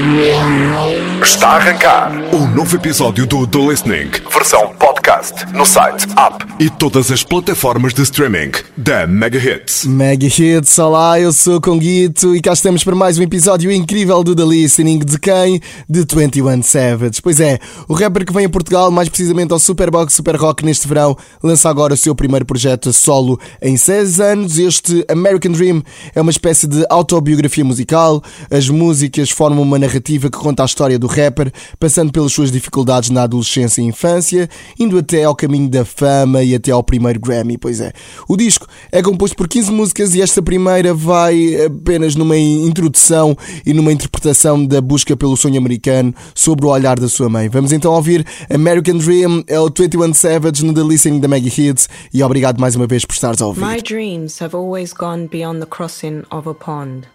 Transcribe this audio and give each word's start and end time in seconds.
Música 0.00 1.07
Está 1.28 1.48
a 1.48 1.56
arrancar 1.56 2.10
um 2.34 2.46
novo 2.54 2.74
episódio 2.74 3.26
do 3.26 3.46
The 3.46 3.58
Listening, 3.58 4.10
versão 4.32 4.72
podcast, 4.78 5.44
no 5.52 5.66
site, 5.66 6.06
app 6.16 6.42
e 6.58 6.70
todas 6.70 7.10
as 7.10 7.22
plataformas 7.22 7.92
de 7.92 8.00
streaming 8.02 8.52
da 8.74 9.06
Mega 9.06 9.38
Hits. 9.38 9.84
Mega 9.84 10.26
Hits, 10.26 10.78
olá, 10.78 11.20
eu 11.20 11.30
sou 11.30 11.56
o 11.56 11.60
Conguito 11.60 12.34
e 12.34 12.40
cá 12.40 12.54
estamos 12.54 12.82
para 12.82 12.96
mais 12.96 13.18
um 13.18 13.22
episódio 13.22 13.70
incrível 13.70 14.24
do 14.24 14.34
The 14.34 14.42
Listening. 14.42 15.00
De 15.00 15.18
quem? 15.18 15.60
De 15.86 16.06
21 16.10 16.62
Savage. 16.62 17.20
Pois 17.22 17.40
é, 17.40 17.58
o 17.86 17.92
rapper 17.92 18.24
que 18.24 18.32
vem 18.32 18.46
a 18.46 18.50
Portugal, 18.50 18.90
mais 18.90 19.10
precisamente 19.10 19.52
ao 19.52 19.58
Superbox 19.58 20.14
Super 20.14 20.36
Rock 20.36 20.64
neste 20.64 20.88
verão, 20.88 21.14
lança 21.42 21.68
agora 21.68 21.92
o 21.92 21.96
seu 21.96 22.14
primeiro 22.14 22.46
projeto 22.46 22.90
solo 22.90 23.38
em 23.60 23.76
6 23.76 24.18
anos. 24.18 24.58
Este 24.58 25.04
American 25.10 25.52
Dream 25.52 25.82
é 26.14 26.22
uma 26.22 26.30
espécie 26.30 26.66
de 26.66 26.86
autobiografia 26.88 27.64
musical. 27.66 28.22
As 28.50 28.66
músicas 28.70 29.30
formam 29.30 29.62
uma 29.62 29.78
narrativa 29.78 30.30
que 30.30 30.38
conta 30.38 30.62
a 30.62 30.66
história 30.66 30.98
do 30.98 31.17
rapper, 31.18 31.52
passando 31.78 32.12
pelas 32.12 32.32
suas 32.32 32.52
dificuldades 32.52 33.10
na 33.10 33.22
adolescência 33.22 33.80
e 33.80 33.84
infância, 33.84 34.48
indo 34.78 34.98
até 34.98 35.24
ao 35.24 35.34
caminho 35.34 35.68
da 35.68 35.84
fama 35.84 36.42
e 36.42 36.54
até 36.54 36.70
ao 36.70 36.82
primeiro 36.82 37.20
Grammy. 37.20 37.58
Pois 37.58 37.80
é, 37.80 37.92
o 38.28 38.36
disco 38.36 38.66
é 38.92 39.02
composto 39.02 39.36
por 39.36 39.48
15 39.48 39.70
músicas 39.72 40.14
e 40.14 40.22
esta 40.22 40.40
primeira 40.42 40.94
vai 40.94 41.64
apenas 41.66 42.14
numa 42.14 42.36
introdução 42.36 43.36
e 43.64 43.72
numa 43.72 43.92
interpretação 43.92 44.64
da 44.64 44.80
busca 44.80 45.16
pelo 45.16 45.36
sonho 45.36 45.58
americano 45.58 46.14
sobre 46.34 46.66
o 46.66 46.68
olhar 46.68 46.98
da 46.98 47.08
sua 47.08 47.28
mãe. 47.28 47.48
Vamos 47.48 47.72
então 47.72 47.92
ouvir 47.92 48.24
American 48.52 48.98
Dream, 48.98 49.44
é 49.46 49.58
o 49.58 49.66
21 49.66 50.14
Savage 50.14 50.64
no 50.64 50.72
The 50.72 50.82
Listening 50.82 51.20
da 51.20 51.28
Maggie 51.28 51.68
Hits 51.68 51.88
e 52.12 52.22
obrigado 52.22 52.60
mais 52.60 52.74
uma 52.74 52.86
vez 52.86 53.04
por 53.04 53.14
estares 53.14 53.40
a 53.42 53.46
ouvir. 53.46 53.60
My 53.60 53.80
dreams 53.80 54.40
have 54.40 54.54
always 54.56 54.92
gone 54.92 55.28
beyond 55.28 55.60
the 55.60 55.66
crossing 55.66 56.22
of 56.30 56.48
a 56.48 56.54
pond. 56.54 57.08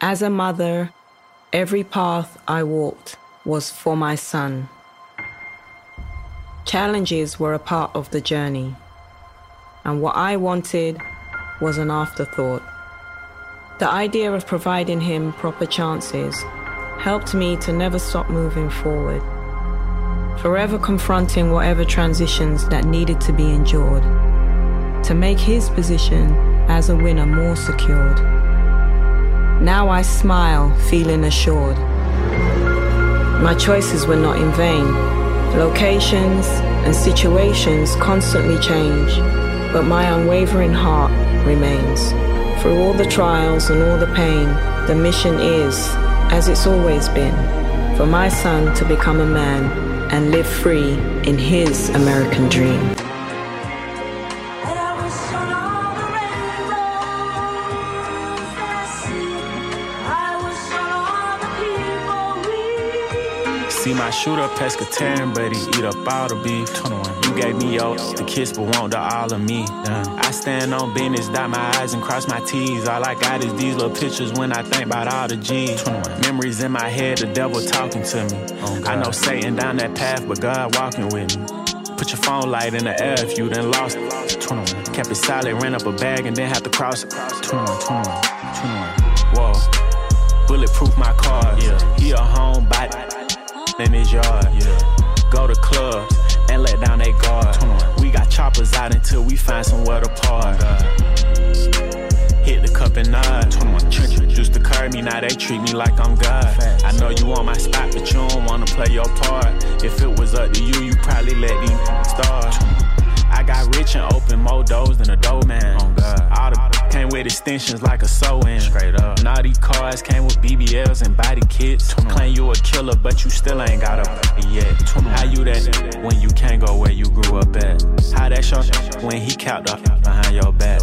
As 0.00 0.20
a 0.22 0.28
mother, 0.28 0.90
every 1.52 1.84
path 1.84 2.38
I 2.48 2.62
walked 2.62 3.16
was 3.44 3.70
for 3.70 3.94
my 3.94 4.14
son. 4.14 4.70
Challenges 6.64 7.38
were 7.38 7.52
a 7.52 7.58
part 7.58 7.90
of 7.94 8.10
the 8.10 8.22
journey, 8.22 8.74
and 9.84 10.00
what 10.00 10.16
I 10.16 10.36
wanted 10.36 10.98
was 11.60 11.76
an 11.76 11.90
afterthought. 11.90 12.62
The 13.80 13.90
idea 13.90 14.32
of 14.32 14.46
providing 14.46 15.00
him 15.00 15.34
proper 15.34 15.66
chances 15.66 16.40
helped 16.98 17.34
me 17.34 17.56
to 17.58 17.72
never 17.72 17.98
stop 17.98 18.30
moving 18.30 18.70
forward, 18.70 19.20
forever 20.40 20.78
confronting 20.78 21.50
whatever 21.50 21.84
transitions 21.84 22.66
that 22.68 22.84
needed 22.84 23.20
to 23.22 23.32
be 23.32 23.50
endured, 23.50 24.04
to 25.04 25.14
make 25.14 25.38
his 25.38 25.68
position 25.68 26.32
as 26.70 26.88
a 26.88 26.96
winner 26.96 27.26
more 27.26 27.56
secured. 27.56 28.41
Now 29.60 29.88
I 29.88 30.02
smile, 30.02 30.74
feeling 30.88 31.24
assured. 31.24 31.76
My 33.42 33.54
choices 33.58 34.06
were 34.06 34.16
not 34.16 34.38
in 34.38 34.52
vain. 34.52 34.86
Locations 35.58 36.46
and 36.84 36.94
situations 36.94 37.94
constantly 37.96 38.58
change, 38.60 39.16
but 39.72 39.82
my 39.82 40.04
unwavering 40.04 40.72
heart 40.72 41.12
remains. 41.46 42.10
Through 42.62 42.78
all 42.80 42.92
the 42.92 43.06
trials 43.06 43.70
and 43.70 43.82
all 43.82 43.98
the 43.98 44.12
pain, 44.14 44.48
the 44.86 44.94
mission 44.94 45.34
is, 45.40 45.88
as 46.30 46.48
it's 46.48 46.66
always 46.66 47.08
been, 47.08 47.34
for 47.96 48.06
my 48.06 48.28
son 48.28 48.74
to 48.76 48.84
become 48.84 49.20
a 49.20 49.26
man 49.26 50.10
and 50.12 50.30
live 50.30 50.46
free 50.46 50.92
in 51.24 51.38
his 51.38 51.88
American 51.90 52.48
dream. 52.48 53.01
See 63.82 63.94
my 63.94 64.10
shooter 64.10 64.46
pescatarian, 64.54 65.34
but 65.34 65.50
he 65.50 65.60
eat 65.76 65.84
up 65.84 65.96
all 66.06 66.28
the 66.28 66.36
beef. 66.36 66.72
21. 66.72 67.24
You 67.24 67.42
gave 67.42 67.56
me 67.56 67.74
your 67.74 67.96
the 67.96 68.22
kiss, 68.24 68.52
but 68.52 68.78
want 68.78 68.92
the 68.92 69.00
all 69.00 69.34
of 69.34 69.40
me. 69.40 69.64
I 69.68 70.30
stand 70.30 70.72
on 70.72 70.94
business, 70.94 71.26
dot 71.26 71.50
my 71.50 71.58
eyes 71.80 71.92
and 71.92 72.00
cross 72.00 72.28
my 72.28 72.38
T's. 72.42 72.86
All 72.86 73.04
I 73.04 73.16
got 73.16 73.42
is 73.42 73.52
these 73.54 73.74
little 73.74 73.90
pictures 73.90 74.32
when 74.34 74.52
I 74.52 74.62
think 74.62 74.86
about 74.86 75.08
all 75.08 75.26
the 75.26 75.34
G's. 75.34 75.82
21. 75.82 76.20
Memories 76.20 76.62
in 76.62 76.70
my 76.70 76.88
head, 76.88 77.18
the 77.18 77.26
devil 77.26 77.60
talking 77.60 78.04
to 78.04 78.22
me. 78.22 78.46
Oh, 78.62 78.84
I 78.86 78.94
know 78.94 79.10
Satan 79.10 79.56
down 79.56 79.78
that 79.78 79.96
path, 79.96 80.28
but 80.28 80.40
God 80.40 80.76
walking 80.76 81.08
with 81.08 81.36
me. 81.36 81.44
Put 81.96 82.12
your 82.12 82.22
phone 82.22 82.52
light 82.52 82.74
in 82.74 82.84
the 82.84 82.94
air 83.02 83.16
if 83.18 83.36
you 83.36 83.48
done 83.48 83.72
lost 83.72 83.96
it. 83.98 84.40
21. 84.40 84.94
Kept 84.94 85.10
it 85.10 85.16
silent, 85.16 85.60
ran 85.60 85.74
up 85.74 85.86
a 85.86 85.92
bag 85.92 86.26
and 86.26 86.36
then 86.36 86.48
have 86.48 86.62
to 86.62 86.70
cross 86.70 87.02
it. 87.02 87.10
21, 87.10 87.66
21, 87.80 88.22
21. 88.62 88.90
Whoa. 89.34 90.46
Bulletproof 90.46 90.96
my 90.96 91.12
car. 91.14 91.58
Yeah. 91.58 91.96
He 91.96 92.12
a 92.12 92.18
homebody 92.18 93.11
in 93.80 93.92
his 93.92 94.12
yard. 94.12 94.48
Yeah. 94.52 94.78
Go 95.30 95.46
to 95.46 95.54
clubs 95.54 96.14
and 96.50 96.62
let 96.62 96.80
down 96.80 96.98
they 96.98 97.12
guard. 97.12 97.56
We 98.00 98.10
got 98.10 98.30
choppers 98.30 98.72
out 98.74 98.94
until 98.94 99.22
we 99.22 99.36
find 99.36 99.64
somewhere 99.64 100.00
to 100.00 100.08
park. 100.22 100.60
Hit 102.44 102.62
the 102.66 102.72
cup 102.74 102.96
and 102.96 103.10
nod. 103.10 103.50
21 103.50 103.90
trench 103.90 104.12
used 104.36 104.52
to 104.54 104.60
curb 104.60 104.92
me, 104.92 105.02
now 105.02 105.20
they 105.20 105.28
treat 105.28 105.60
me 105.60 105.72
like 105.72 105.98
I'm 106.00 106.16
God. 106.16 106.44
Facts. 106.56 106.84
I 106.84 106.92
know 106.98 107.10
you 107.10 107.26
want 107.26 107.46
my 107.46 107.56
spot, 107.56 107.92
but 107.92 108.06
you 108.12 108.26
don't 108.28 108.44
wanna 108.46 108.66
play 108.66 108.92
your 108.92 109.04
part. 109.04 109.64
If 109.84 110.02
it 110.02 110.18
was 110.18 110.34
up 110.34 110.52
to 110.52 110.64
you, 110.64 110.82
you 110.82 110.94
probably 110.96 111.34
let 111.34 111.60
these 111.60 112.10
start. 112.10 112.81
I 113.42 113.44
got 113.44 113.76
rich 113.76 113.96
and 113.96 114.04
open 114.14 114.38
more 114.40 114.62
doors 114.62 114.98
than 114.98 115.10
a 115.10 115.16
doorman. 115.16 115.76
Oh 115.80 115.92
God. 115.96 116.38
All 116.38 116.50
the 116.50 116.88
came 116.92 117.08
with 117.08 117.26
extensions 117.26 117.82
like 117.82 118.04
a 118.04 118.06
sew-in. 118.06 118.60
Straight 118.60 118.94
up. 119.00 119.20
Naughty 119.24 119.52
cars 119.54 120.00
came 120.00 120.24
with 120.24 120.36
BBLs 120.36 121.04
and 121.04 121.16
body 121.16 121.42
kits. 121.48 121.92
Claim 121.92 122.36
you 122.36 122.52
a 122.52 122.54
killer, 122.54 122.94
but 122.94 123.24
you 123.24 123.30
still 123.30 123.60
ain't 123.60 123.80
got 123.80 123.98
a 123.98 124.48
yet. 124.48 124.80
How 124.90 125.24
you 125.24 125.42
that 125.42 125.98
when 126.04 126.20
you 126.20 126.28
can't 126.28 126.64
go 126.64 126.76
where 126.78 126.92
you 126.92 127.06
grew 127.06 127.38
up 127.38 127.56
at? 127.56 127.82
How 128.14 128.28
that 128.28 128.44
short 128.44 128.70
when 129.02 129.20
he 129.20 129.34
capped 129.34 129.70
up 129.70 129.82
behind 130.04 130.36
your 130.36 130.52
back? 130.52 130.82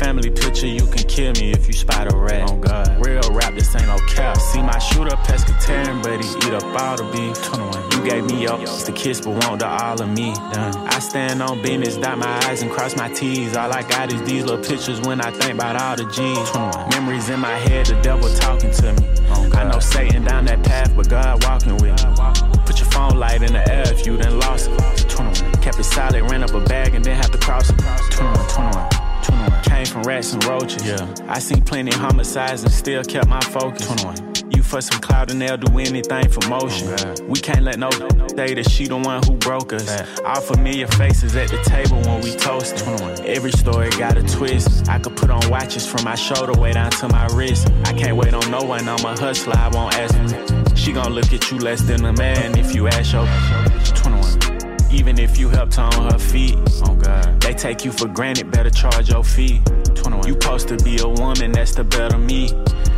Family 0.00 0.30
picture, 0.30 0.66
you 0.66 0.86
can 0.86 1.06
kill 1.06 1.32
me 1.34 1.52
if 1.52 1.66
you 1.66 1.74
spot 1.74 2.10
a 2.10 2.16
rat. 2.16 2.50
Oh 2.50 2.56
God. 2.56 3.04
Real 3.04 3.20
rap, 3.32 3.54
this 3.54 3.76
ain't 3.76 3.86
no 3.86 3.98
cap. 4.08 4.38
See 4.38 4.62
my 4.62 4.78
shooter 4.78 5.14
pescatarian, 5.14 6.02
but 6.02 6.24
he 6.24 6.30
eat 6.38 6.54
up 6.54 6.64
all 6.64 6.96
the 6.96 7.04
beef. 7.12 7.36
21. 7.44 7.90
You 7.92 8.10
gave 8.10 8.24
me 8.24 8.46
up 8.46 8.60
to 8.60 8.92
kiss, 8.92 9.20
but 9.20 9.44
want 9.44 9.60
the 9.60 9.68
all 9.68 10.00
of 10.00 10.08
me. 10.08 10.32
Done. 10.32 10.74
I 10.88 11.00
stand 11.00 11.42
on 11.42 11.60
business, 11.60 11.98
dot 11.98 12.16
my 12.16 12.34
eyes 12.46 12.62
and 12.62 12.70
cross 12.70 12.96
my 12.96 13.12
T's. 13.12 13.54
All 13.54 13.70
I 13.70 13.82
got 13.82 14.10
is 14.10 14.22
these 14.22 14.42
little 14.42 14.64
pictures 14.64 15.02
when 15.02 15.20
I 15.20 15.32
think 15.32 15.52
about 15.52 15.76
all 15.76 15.96
the 15.96 16.04
G's. 16.04 16.50
21. 16.50 16.88
Memories 16.88 17.28
in 17.28 17.38
my 17.38 17.56
head, 17.56 17.84
the 17.84 18.00
devil 18.00 18.30
talking 18.36 18.70
to 18.70 18.94
me. 18.94 19.06
Oh 19.28 19.50
I 19.52 19.64
know 19.64 19.80
Satan 19.80 20.24
down 20.24 20.46
that 20.46 20.62
path, 20.62 20.96
but 20.96 21.10
God 21.10 21.44
walking 21.44 21.76
with 21.76 21.92
me. 21.92 22.60
Put 22.64 22.80
your 22.80 22.88
phone 22.88 23.18
light 23.18 23.42
in 23.42 23.52
the 23.52 23.70
air 23.70 23.84
if 23.92 24.06
you 24.06 24.16
done 24.16 24.38
lost 24.38 24.70
it. 24.70 25.10
21. 25.10 25.34
Kept 25.60 25.78
it 25.78 25.84
solid, 25.84 26.22
ran 26.30 26.42
up 26.42 26.54
a 26.54 26.60
bag 26.60 26.94
and 26.94 27.04
then 27.04 27.16
have 27.16 27.30
to 27.32 27.38
cross 27.38 27.68
it. 27.68 27.76
21, 28.12 28.48
21. 28.48 28.99
21. 29.62 29.84
Came 29.84 29.86
from 29.86 30.02
rats 30.02 30.32
and 30.32 30.44
roaches. 30.44 30.86
Yeah. 30.86 31.14
I 31.28 31.38
seen 31.38 31.62
plenty 31.62 31.92
homicides 31.92 32.62
and 32.62 32.72
still 32.72 33.02
kept 33.04 33.28
my 33.28 33.40
focus. 33.40 33.86
21. 33.86 34.50
You 34.50 34.62
for 34.62 34.80
some 34.80 35.00
cloud 35.00 35.30
and 35.30 35.40
they'll 35.40 35.56
do 35.56 35.78
anything 35.78 36.28
for 36.28 36.48
motion. 36.48 36.88
Oh 36.88 37.14
we 37.24 37.38
can't 37.38 37.62
let 37.62 37.78
no 37.78 37.90
say 38.34 38.54
that 38.54 38.68
she 38.68 38.86
the 38.86 38.96
one 38.96 39.22
who 39.22 39.34
broke 39.36 39.72
us. 39.72 39.88
All 40.24 40.40
familiar 40.40 40.86
faces 40.88 41.36
at 41.36 41.48
the 41.48 41.58
table 41.62 42.00
when 42.02 42.20
we 42.22 42.34
toast. 42.34 42.78
21. 42.78 43.26
Every 43.26 43.52
story 43.52 43.90
got 43.90 44.16
a 44.16 44.22
twist. 44.22 44.88
I 44.88 44.98
could 44.98 45.16
put 45.16 45.30
on 45.30 45.48
watches 45.48 45.86
from 45.86 46.04
my 46.04 46.14
shoulder 46.14 46.58
way 46.60 46.72
down 46.72 46.90
to 46.92 47.08
my 47.08 47.26
wrist. 47.34 47.70
I 47.84 47.92
can't 47.92 48.16
wait 48.16 48.34
on 48.34 48.50
no 48.50 48.62
one. 48.62 48.88
I'm 48.88 49.04
a 49.04 49.18
hustler. 49.18 49.56
I 49.56 49.68
won't 49.68 49.94
ask. 49.94 50.76
She 50.76 50.92
gon' 50.92 51.12
look 51.12 51.32
at 51.32 51.50
you 51.50 51.58
less 51.58 51.82
than 51.82 52.04
a 52.04 52.12
man 52.12 52.58
if 52.58 52.74
you 52.74 52.88
ask 52.88 53.12
your 53.12 53.26
21. 53.94 54.59
Even 54.92 55.18
if 55.18 55.38
you 55.38 55.48
helped 55.48 55.76
her 55.76 55.82
on 55.82 56.12
her 56.12 56.18
feet, 56.18 56.56
oh 56.84 56.94
God, 56.94 57.40
they 57.40 57.54
take 57.54 57.84
you 57.84 57.92
for 57.92 58.08
granted, 58.08 58.50
better 58.50 58.70
charge 58.70 59.08
your 59.08 59.22
fee. 59.22 59.60
21. 59.94 60.26
You 60.26 60.34
supposed 60.34 60.68
to 60.68 60.76
be 60.78 60.98
a 60.98 61.08
woman, 61.08 61.52
that's 61.52 61.74
the 61.74 61.84
better 61.84 62.18
me. 62.18 62.52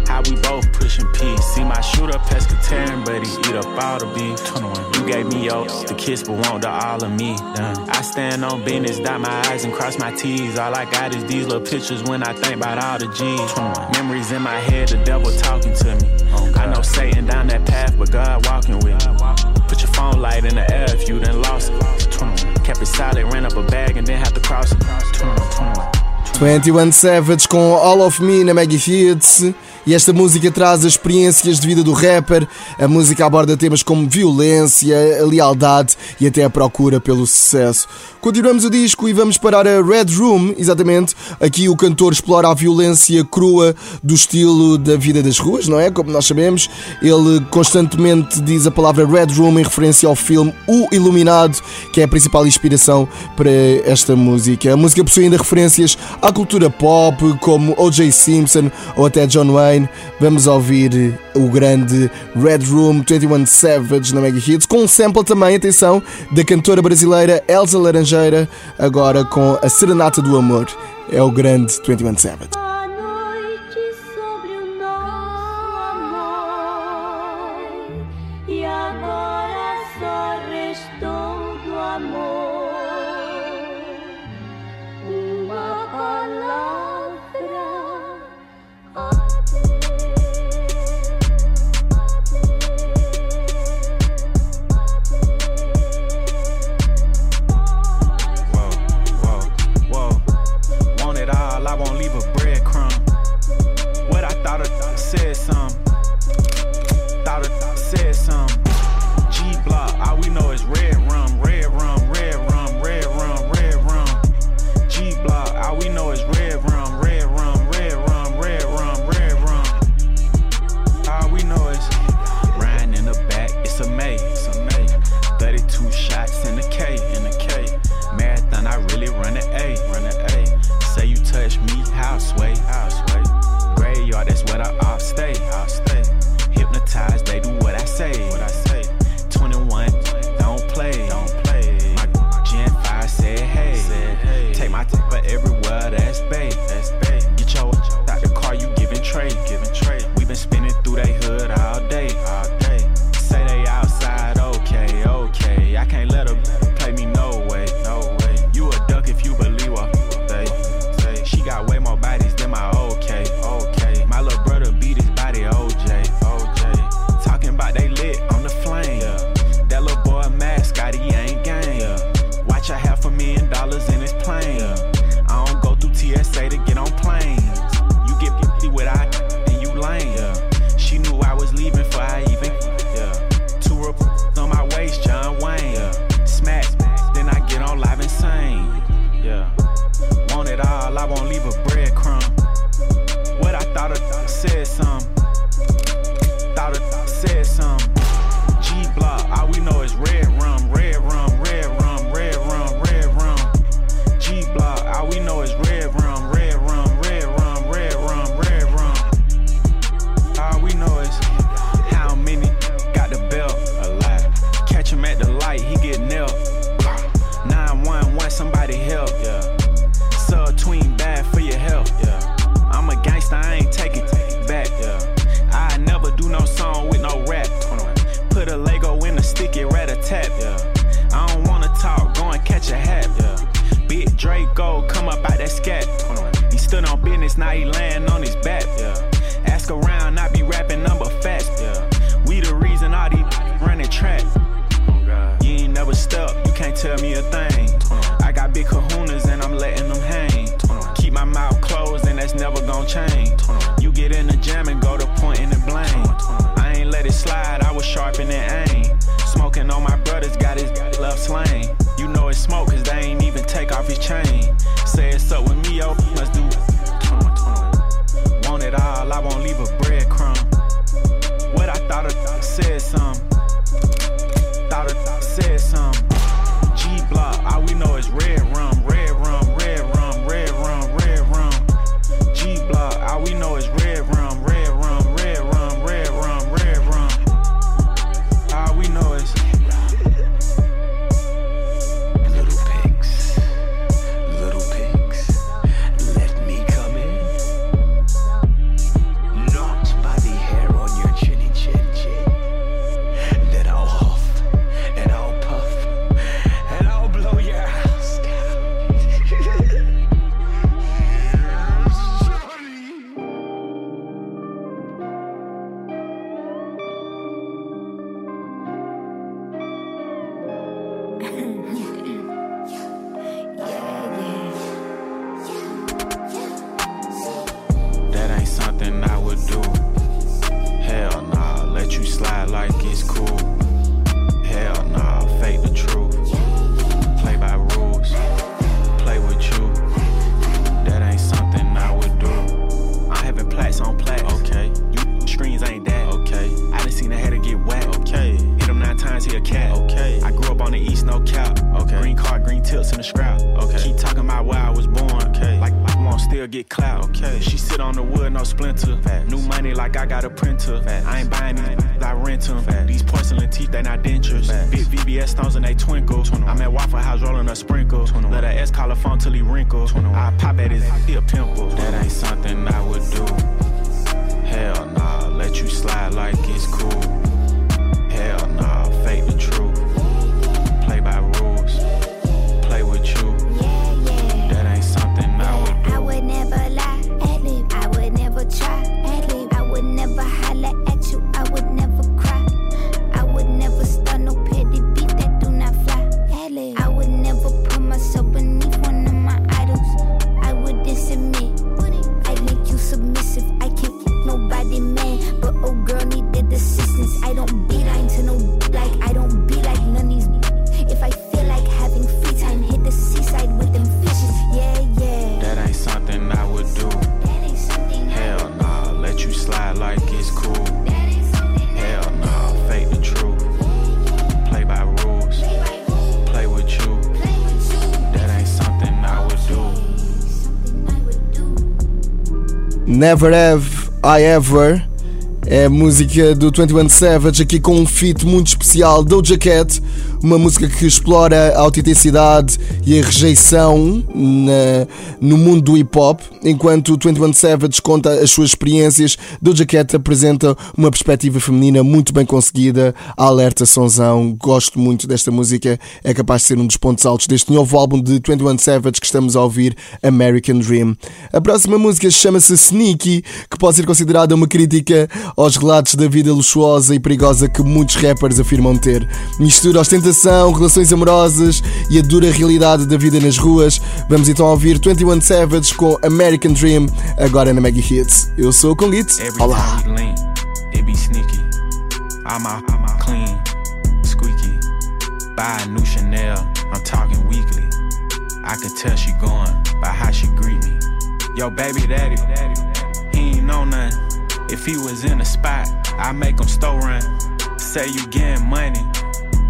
How 0.06 0.20
we 0.22 0.36
both 0.36 0.70
pushing 0.72 1.06
peace. 1.12 1.44
See 1.54 1.64
my 1.64 1.80
shooter 1.80 2.18
pescatarian, 2.18 3.04
but 3.04 3.26
he 3.26 3.32
eat 3.48 3.56
up 3.56 3.66
all 3.82 3.98
the 3.98 4.06
beef. 4.14 4.44
21. 4.46 4.94
You 4.94 5.06
gave 5.06 5.26
me 5.26 5.44
your 5.44 5.64
the 5.64 5.94
kiss, 5.94 6.22
but 6.22 6.36
want 6.48 6.62
the 6.62 6.70
all 6.70 7.02
of 7.04 7.12
me. 7.12 7.36
Done. 7.36 7.88
I 7.90 8.02
stand 8.02 8.44
on 8.44 8.64
business, 8.64 8.98
dot 8.98 9.20
my 9.20 9.42
eyes 9.48 9.64
and 9.64 9.72
cross 9.72 9.98
my 9.98 10.12
T's. 10.12 10.58
All 10.58 10.74
I 10.74 10.84
got 10.90 11.14
is 11.14 11.24
these 11.24 11.46
little 11.46 11.66
pictures 11.66 12.02
when 12.04 12.22
I 12.22 12.32
think 12.32 12.56
about 12.56 12.78
all 12.78 12.98
the 12.98 13.06
G's. 13.14 13.52
21. 13.52 13.92
Memories 13.92 14.32
in 14.32 14.42
my 14.42 14.58
head, 14.58 14.88
the 14.88 14.98
devil 15.04 15.30
talking 15.38 15.74
to 15.74 15.94
me. 15.96 16.08
Oh 16.32 16.52
I 16.56 16.66
know 16.72 16.82
Satan 16.82 17.26
down 17.26 17.48
that 17.48 17.66
path, 17.66 17.94
but 17.98 18.10
God 18.10 18.46
walking 18.46 18.78
with 18.80 19.06
me. 19.06 19.51
Put 19.72 19.80
your 19.80 19.92
phone 19.92 20.20
light 20.20 20.44
in 20.44 20.54
the 20.54 20.70
air 20.70 20.84
if 20.90 21.08
you 21.08 21.18
done 21.18 21.40
lost 21.40 21.72
it. 21.72 22.12
21. 22.12 22.56
Kept 22.56 22.82
it 22.82 22.86
solid, 22.86 23.24
ran 23.32 23.46
up 23.46 23.56
a 23.56 23.62
bag 23.62 23.96
and 23.96 24.06
then 24.06 24.18
have 24.18 24.34
to 24.34 24.40
cross 24.40 24.70
it. 24.70 24.78
21, 25.14 25.38
21. 25.50 25.92
21 26.34 26.92
Savage 26.92 27.48
com 27.48 27.72
All 27.80 28.02
of 28.02 28.20
Me 28.20 28.44
na 28.44 28.52
Maggie 28.52 28.76
Hits. 28.76 29.44
E 29.86 29.94
esta 29.94 30.12
música 30.12 30.50
traz 30.50 30.80
as 30.80 30.92
experiências 30.92 31.58
de 31.58 31.66
vida 31.66 31.82
do 31.82 31.92
rapper. 31.92 32.46
A 32.78 32.86
música 32.86 33.26
aborda 33.26 33.56
temas 33.56 33.82
como 33.82 34.08
violência, 34.08 34.96
a 35.20 35.26
lealdade 35.26 35.96
e 36.20 36.26
até 36.26 36.44
a 36.44 36.50
procura 36.50 37.00
pelo 37.00 37.26
sucesso. 37.26 37.88
Continuamos 38.20 38.64
o 38.64 38.70
disco 38.70 39.08
e 39.08 39.12
vamos 39.12 39.36
parar 39.36 39.66
a 39.66 39.82
Red 39.82 40.14
Room, 40.16 40.54
exatamente. 40.56 41.14
Aqui 41.40 41.68
o 41.68 41.76
cantor 41.76 42.12
explora 42.12 42.48
a 42.48 42.54
violência 42.54 43.24
crua 43.24 43.74
do 44.02 44.14
estilo 44.14 44.78
da 44.78 44.96
vida 44.96 45.22
das 45.22 45.38
ruas, 45.38 45.66
não 45.66 45.80
é? 45.80 45.90
Como 45.90 46.10
nós 46.10 46.26
sabemos, 46.26 46.70
ele 47.02 47.44
constantemente 47.50 48.40
diz 48.40 48.64
a 48.66 48.70
palavra 48.70 49.04
Red 49.04 49.34
Room 49.34 49.58
em 49.58 49.64
referência 49.64 50.08
ao 50.08 50.14
filme 50.14 50.54
O 50.68 50.86
Iluminado, 50.92 51.58
que 51.92 52.00
é 52.00 52.04
a 52.04 52.08
principal 52.08 52.46
inspiração 52.46 53.08
para 53.36 53.50
esta 53.84 54.14
música. 54.14 54.72
A 54.72 54.76
música 54.76 55.02
possui 55.02 55.24
ainda 55.24 55.36
referências 55.36 55.98
à 56.20 56.32
cultura 56.32 56.70
pop, 56.70 57.16
como 57.40 57.74
O.J. 57.76 58.12
Simpson 58.12 58.70
ou 58.96 59.06
até 59.06 59.26
John 59.26 59.52
Wayne. 59.52 59.71
Vamos 60.20 60.46
ouvir 60.46 61.18
o 61.34 61.48
grande 61.48 62.10
Red 62.34 62.64
Room 62.70 63.02
21 63.06 63.46
Savage 63.46 64.14
na 64.14 64.20
Mega 64.20 64.38
Hits, 64.38 64.66
com 64.66 64.78
um 64.78 64.88
sample 64.88 65.24
também, 65.24 65.56
atenção, 65.56 66.02
da 66.30 66.44
cantora 66.44 66.82
brasileira 66.82 67.42
Elsa 67.48 67.78
Laranjeira, 67.78 68.48
agora 68.78 69.24
com 69.24 69.58
a 69.62 69.68
Serenata 69.68 70.20
do 70.20 70.36
Amor. 70.36 70.66
É 71.10 71.22
o 71.22 71.30
grande 71.30 71.74
21 71.86 72.16
Savage. 72.16 72.71
they 228.72 228.78
go 228.78 228.96
in 229.04 229.16
the 229.16 229.22
sticky 229.22 229.64
rat 229.64 229.90
a 229.90 229.96
tap. 229.96 230.30
Yeah. 230.40 230.56
I 231.12 231.26
don't 231.26 231.44
wanna 231.44 231.68
talk, 231.78 232.14
go 232.14 232.30
and 232.30 232.42
catch 232.44 232.70
a 232.70 232.76
hat. 232.76 233.06
Yeah. 233.20 233.86
Big 233.86 234.16
Draco, 234.16 234.86
come 234.88 235.08
up 235.08 235.18
out 235.30 235.38
that 235.38 235.50
scat. 235.50 235.84
He 236.50 236.58
stood 236.58 236.86
on 236.86 237.02
business, 237.02 237.36
now 237.36 237.50
he 237.50 237.66
laying 237.66 238.08
on 238.08 238.22
his 238.22 238.36
back. 238.36 238.64
Yeah. 238.78 238.96
Ask 239.44 239.70
around, 239.70 240.18
I 240.18 240.28
be 240.32 240.42
rapping 240.42 240.82
number 240.82 241.04
fast. 241.20 241.50
Yeah. 241.60 241.88
We 242.26 242.40
the 242.40 242.54
reason 242.54 242.94
all 242.94 243.10
these 243.10 243.24
running 243.60 243.88
track. 243.88 244.22
You 245.42 245.50
ain't 245.50 245.74
never 245.74 245.94
stuck, 245.94 246.34
you 246.46 246.52
can't 246.52 246.76
tell 246.76 246.96
me 246.98 247.12
a 247.14 247.22
thing. 247.22 247.68
I 248.22 248.32
got 248.32 248.54
big 248.54 248.66
kahunas 248.66 249.28
and 249.28 249.42
I'm 249.42 249.58
letting 249.58 249.88
them 249.88 250.00
hang. 250.00 250.48
Keep 250.94 251.12
my 251.12 251.24
mouth 251.24 251.60
closed 251.60 252.06
and 252.06 252.18
that's 252.18 252.34
never 252.34 252.60
gonna 252.62 252.86
change. 252.86 253.42
You 253.80 253.92
get 253.92 254.12
in 254.12 254.28
the 254.28 254.36
jam 254.36 254.68
and 254.68 254.80
go 254.80 254.96
to 254.96 255.06
point 255.20 255.40
and 255.40 255.50
blame. 255.66 256.06
I 256.56 256.74
ain't 256.76 256.90
let 256.90 257.04
it 257.04 257.12
slide, 257.12 257.61
sharpen 257.92 258.26
the 258.26 258.70
aim. 258.70 258.98
Smoking 259.26 259.70
on 259.70 259.82
my 259.82 259.96
brothers, 259.96 260.34
got 260.38 260.58
his 260.58 260.70
love 260.98 261.18
slain. 261.18 261.76
You 261.98 262.08
know 262.08 262.28
it's 262.28 262.38
smoke, 262.38 262.70
cause 262.70 262.82
they 262.82 263.00
ain't 263.08 263.22
even 263.22 263.44
take 263.44 263.70
off 263.70 263.86
his 263.86 263.98
chain. 263.98 264.56
Say 264.86 265.10
it's 265.10 265.30
up 265.30 265.42
with 265.42 265.58
me, 265.68 265.78
yo, 265.78 265.94
must 266.16 266.32
do. 266.32 266.42
Want 268.48 268.62
it 268.62 268.74
all, 268.74 269.12
I 269.12 269.18
won't 269.18 269.42
leave 269.44 269.60
a 269.60 269.64
breadcrumb. 269.82 270.40
What 271.54 271.68
I 271.68 271.76
thought 271.86 272.06
of 272.06 272.42
said 272.42 272.80
some. 272.80 273.14
Thought 274.70 274.90
of 274.90 275.22
said 275.22 275.60
some. 275.60 275.92
G 276.74 276.88
block, 277.10 277.38
all 277.44 277.62
we 277.62 277.74
know 277.74 277.96
is 277.96 278.08
red 278.10 278.40
rum. 278.56 278.71
Never 433.02 433.34
Have 433.34 433.66
I 434.04 434.22
Ever 434.22 434.80
é 435.44 435.64
a 435.64 435.68
música 435.68 436.36
do 436.36 436.52
21 436.52 436.88
Savage 436.88 437.42
aqui 437.42 437.58
com 437.58 437.74
um 437.74 437.84
feat 437.84 438.24
muito 438.24 438.46
especial 438.46 439.02
Doja 439.02 439.36
Cat, 439.36 439.82
uma 440.22 440.38
música 440.38 440.68
que 440.68 440.86
explora 440.86 441.52
a 441.56 441.58
autenticidade 441.62 442.60
e 442.86 443.00
a 443.00 443.04
rejeição 443.04 444.04
na- 444.14 444.86
no 445.22 445.38
mundo 445.38 445.62
do 445.62 445.76
hip 445.76 445.96
hop, 445.96 446.20
enquanto 446.42 446.94
o 446.94 446.98
21 447.00 447.32
Savage 447.32 447.80
conta 447.80 448.12
as 448.14 448.32
suas 448.32 448.50
experiências, 448.50 449.16
Doja 449.40 449.64
Cat 449.64 449.94
apresenta 449.94 450.56
uma 450.76 450.90
perspectiva 450.90 451.38
feminina 451.38 451.84
muito 451.84 452.12
bem 452.12 452.26
conseguida, 452.26 452.92
alerta 453.16 453.64
sonzão, 453.64 454.36
gosto 454.36 454.80
muito 454.80 455.06
desta 455.06 455.30
música, 455.30 455.78
é 456.02 456.12
capaz 456.12 456.42
de 456.42 456.48
ser 456.48 456.58
um 456.58 456.66
dos 456.66 456.76
pontos 456.76 457.06
altos 457.06 457.28
deste 457.28 457.52
novo 457.52 457.78
álbum 457.78 458.02
de 458.02 458.14
21 458.14 458.58
Savage 458.58 459.00
que 459.00 459.06
estamos 459.06 459.36
a 459.36 459.42
ouvir, 459.42 459.76
American 460.02 460.58
Dream. 460.58 460.96
A 461.32 461.40
próxima 461.40 461.78
música 461.78 462.10
chama-se 462.10 462.54
Sneaky, 462.54 463.22
que 463.48 463.58
pode 463.58 463.76
ser 463.76 463.86
considerada 463.86 464.34
uma 464.34 464.48
crítica 464.48 465.08
aos 465.36 465.56
relatos 465.56 465.94
da 465.94 466.08
vida 466.08 466.32
luxuosa 466.32 466.96
e 466.96 466.98
perigosa 466.98 467.48
que 467.48 467.62
muitos 467.62 467.94
rappers 467.94 468.40
afirmam 468.40 468.76
ter. 468.76 469.08
Mistura 469.38 469.80
ostentação, 469.80 470.50
relações 470.50 470.92
amorosas 470.92 471.62
e 471.88 472.00
a 472.00 472.02
dura 472.02 472.28
realidade 472.28 472.86
da 472.86 472.96
vida 472.96 473.20
nas 473.20 473.38
ruas. 473.38 473.80
Vamos 474.08 474.28
então 474.28 474.46
ouvir 474.46 474.80
21 474.84 475.11
Savage 475.20 475.74
com 475.74 475.98
American 476.02 476.52
Dream, 476.52 476.86
agora 477.18 477.52
na 477.52 477.60
Mega 477.60 477.80
Hits. 477.80 478.32
Eu 478.36 478.52
sou 478.52 478.72
o. 478.72 478.84
Every 479.20 479.42
Olá! 479.42 479.82
time 479.82 480.14
we 480.74 480.82
be 480.82 480.94
sneaky. 480.94 481.38
I'm 482.24 482.46
out, 482.46 482.64
I'm 482.70 482.84
out 482.84 483.00
clean, 483.00 483.40
squeaky. 484.04 484.58
Buy 485.36 485.60
a 485.62 485.66
new 485.66 485.84
Chanel, 485.84 486.38
I'm 486.72 486.82
talking 486.82 487.22
weekly. 487.28 487.68
I 488.44 488.56
could 488.56 488.76
tell 488.76 488.96
she 488.96 489.12
going 489.20 489.52
by 489.80 489.88
how 489.88 490.10
she 490.10 490.26
greet 490.28 490.62
me. 490.64 490.78
Yo, 491.36 491.50
baby 491.50 491.86
daddy, 491.86 492.16
he 493.12 493.38
ain't 493.38 493.44
know 493.44 493.64
nothing. 493.64 493.98
If 494.50 494.66
he 494.66 494.76
was 494.76 495.04
in 495.04 495.20
a 495.20 495.24
spot, 495.24 495.68
I 495.98 496.12
make 496.12 496.38
him 496.38 496.48
store 496.48 496.78
run. 496.80 497.02
Say 497.58 497.88
you 497.88 498.06
getting 498.08 498.46
money, 498.46 498.84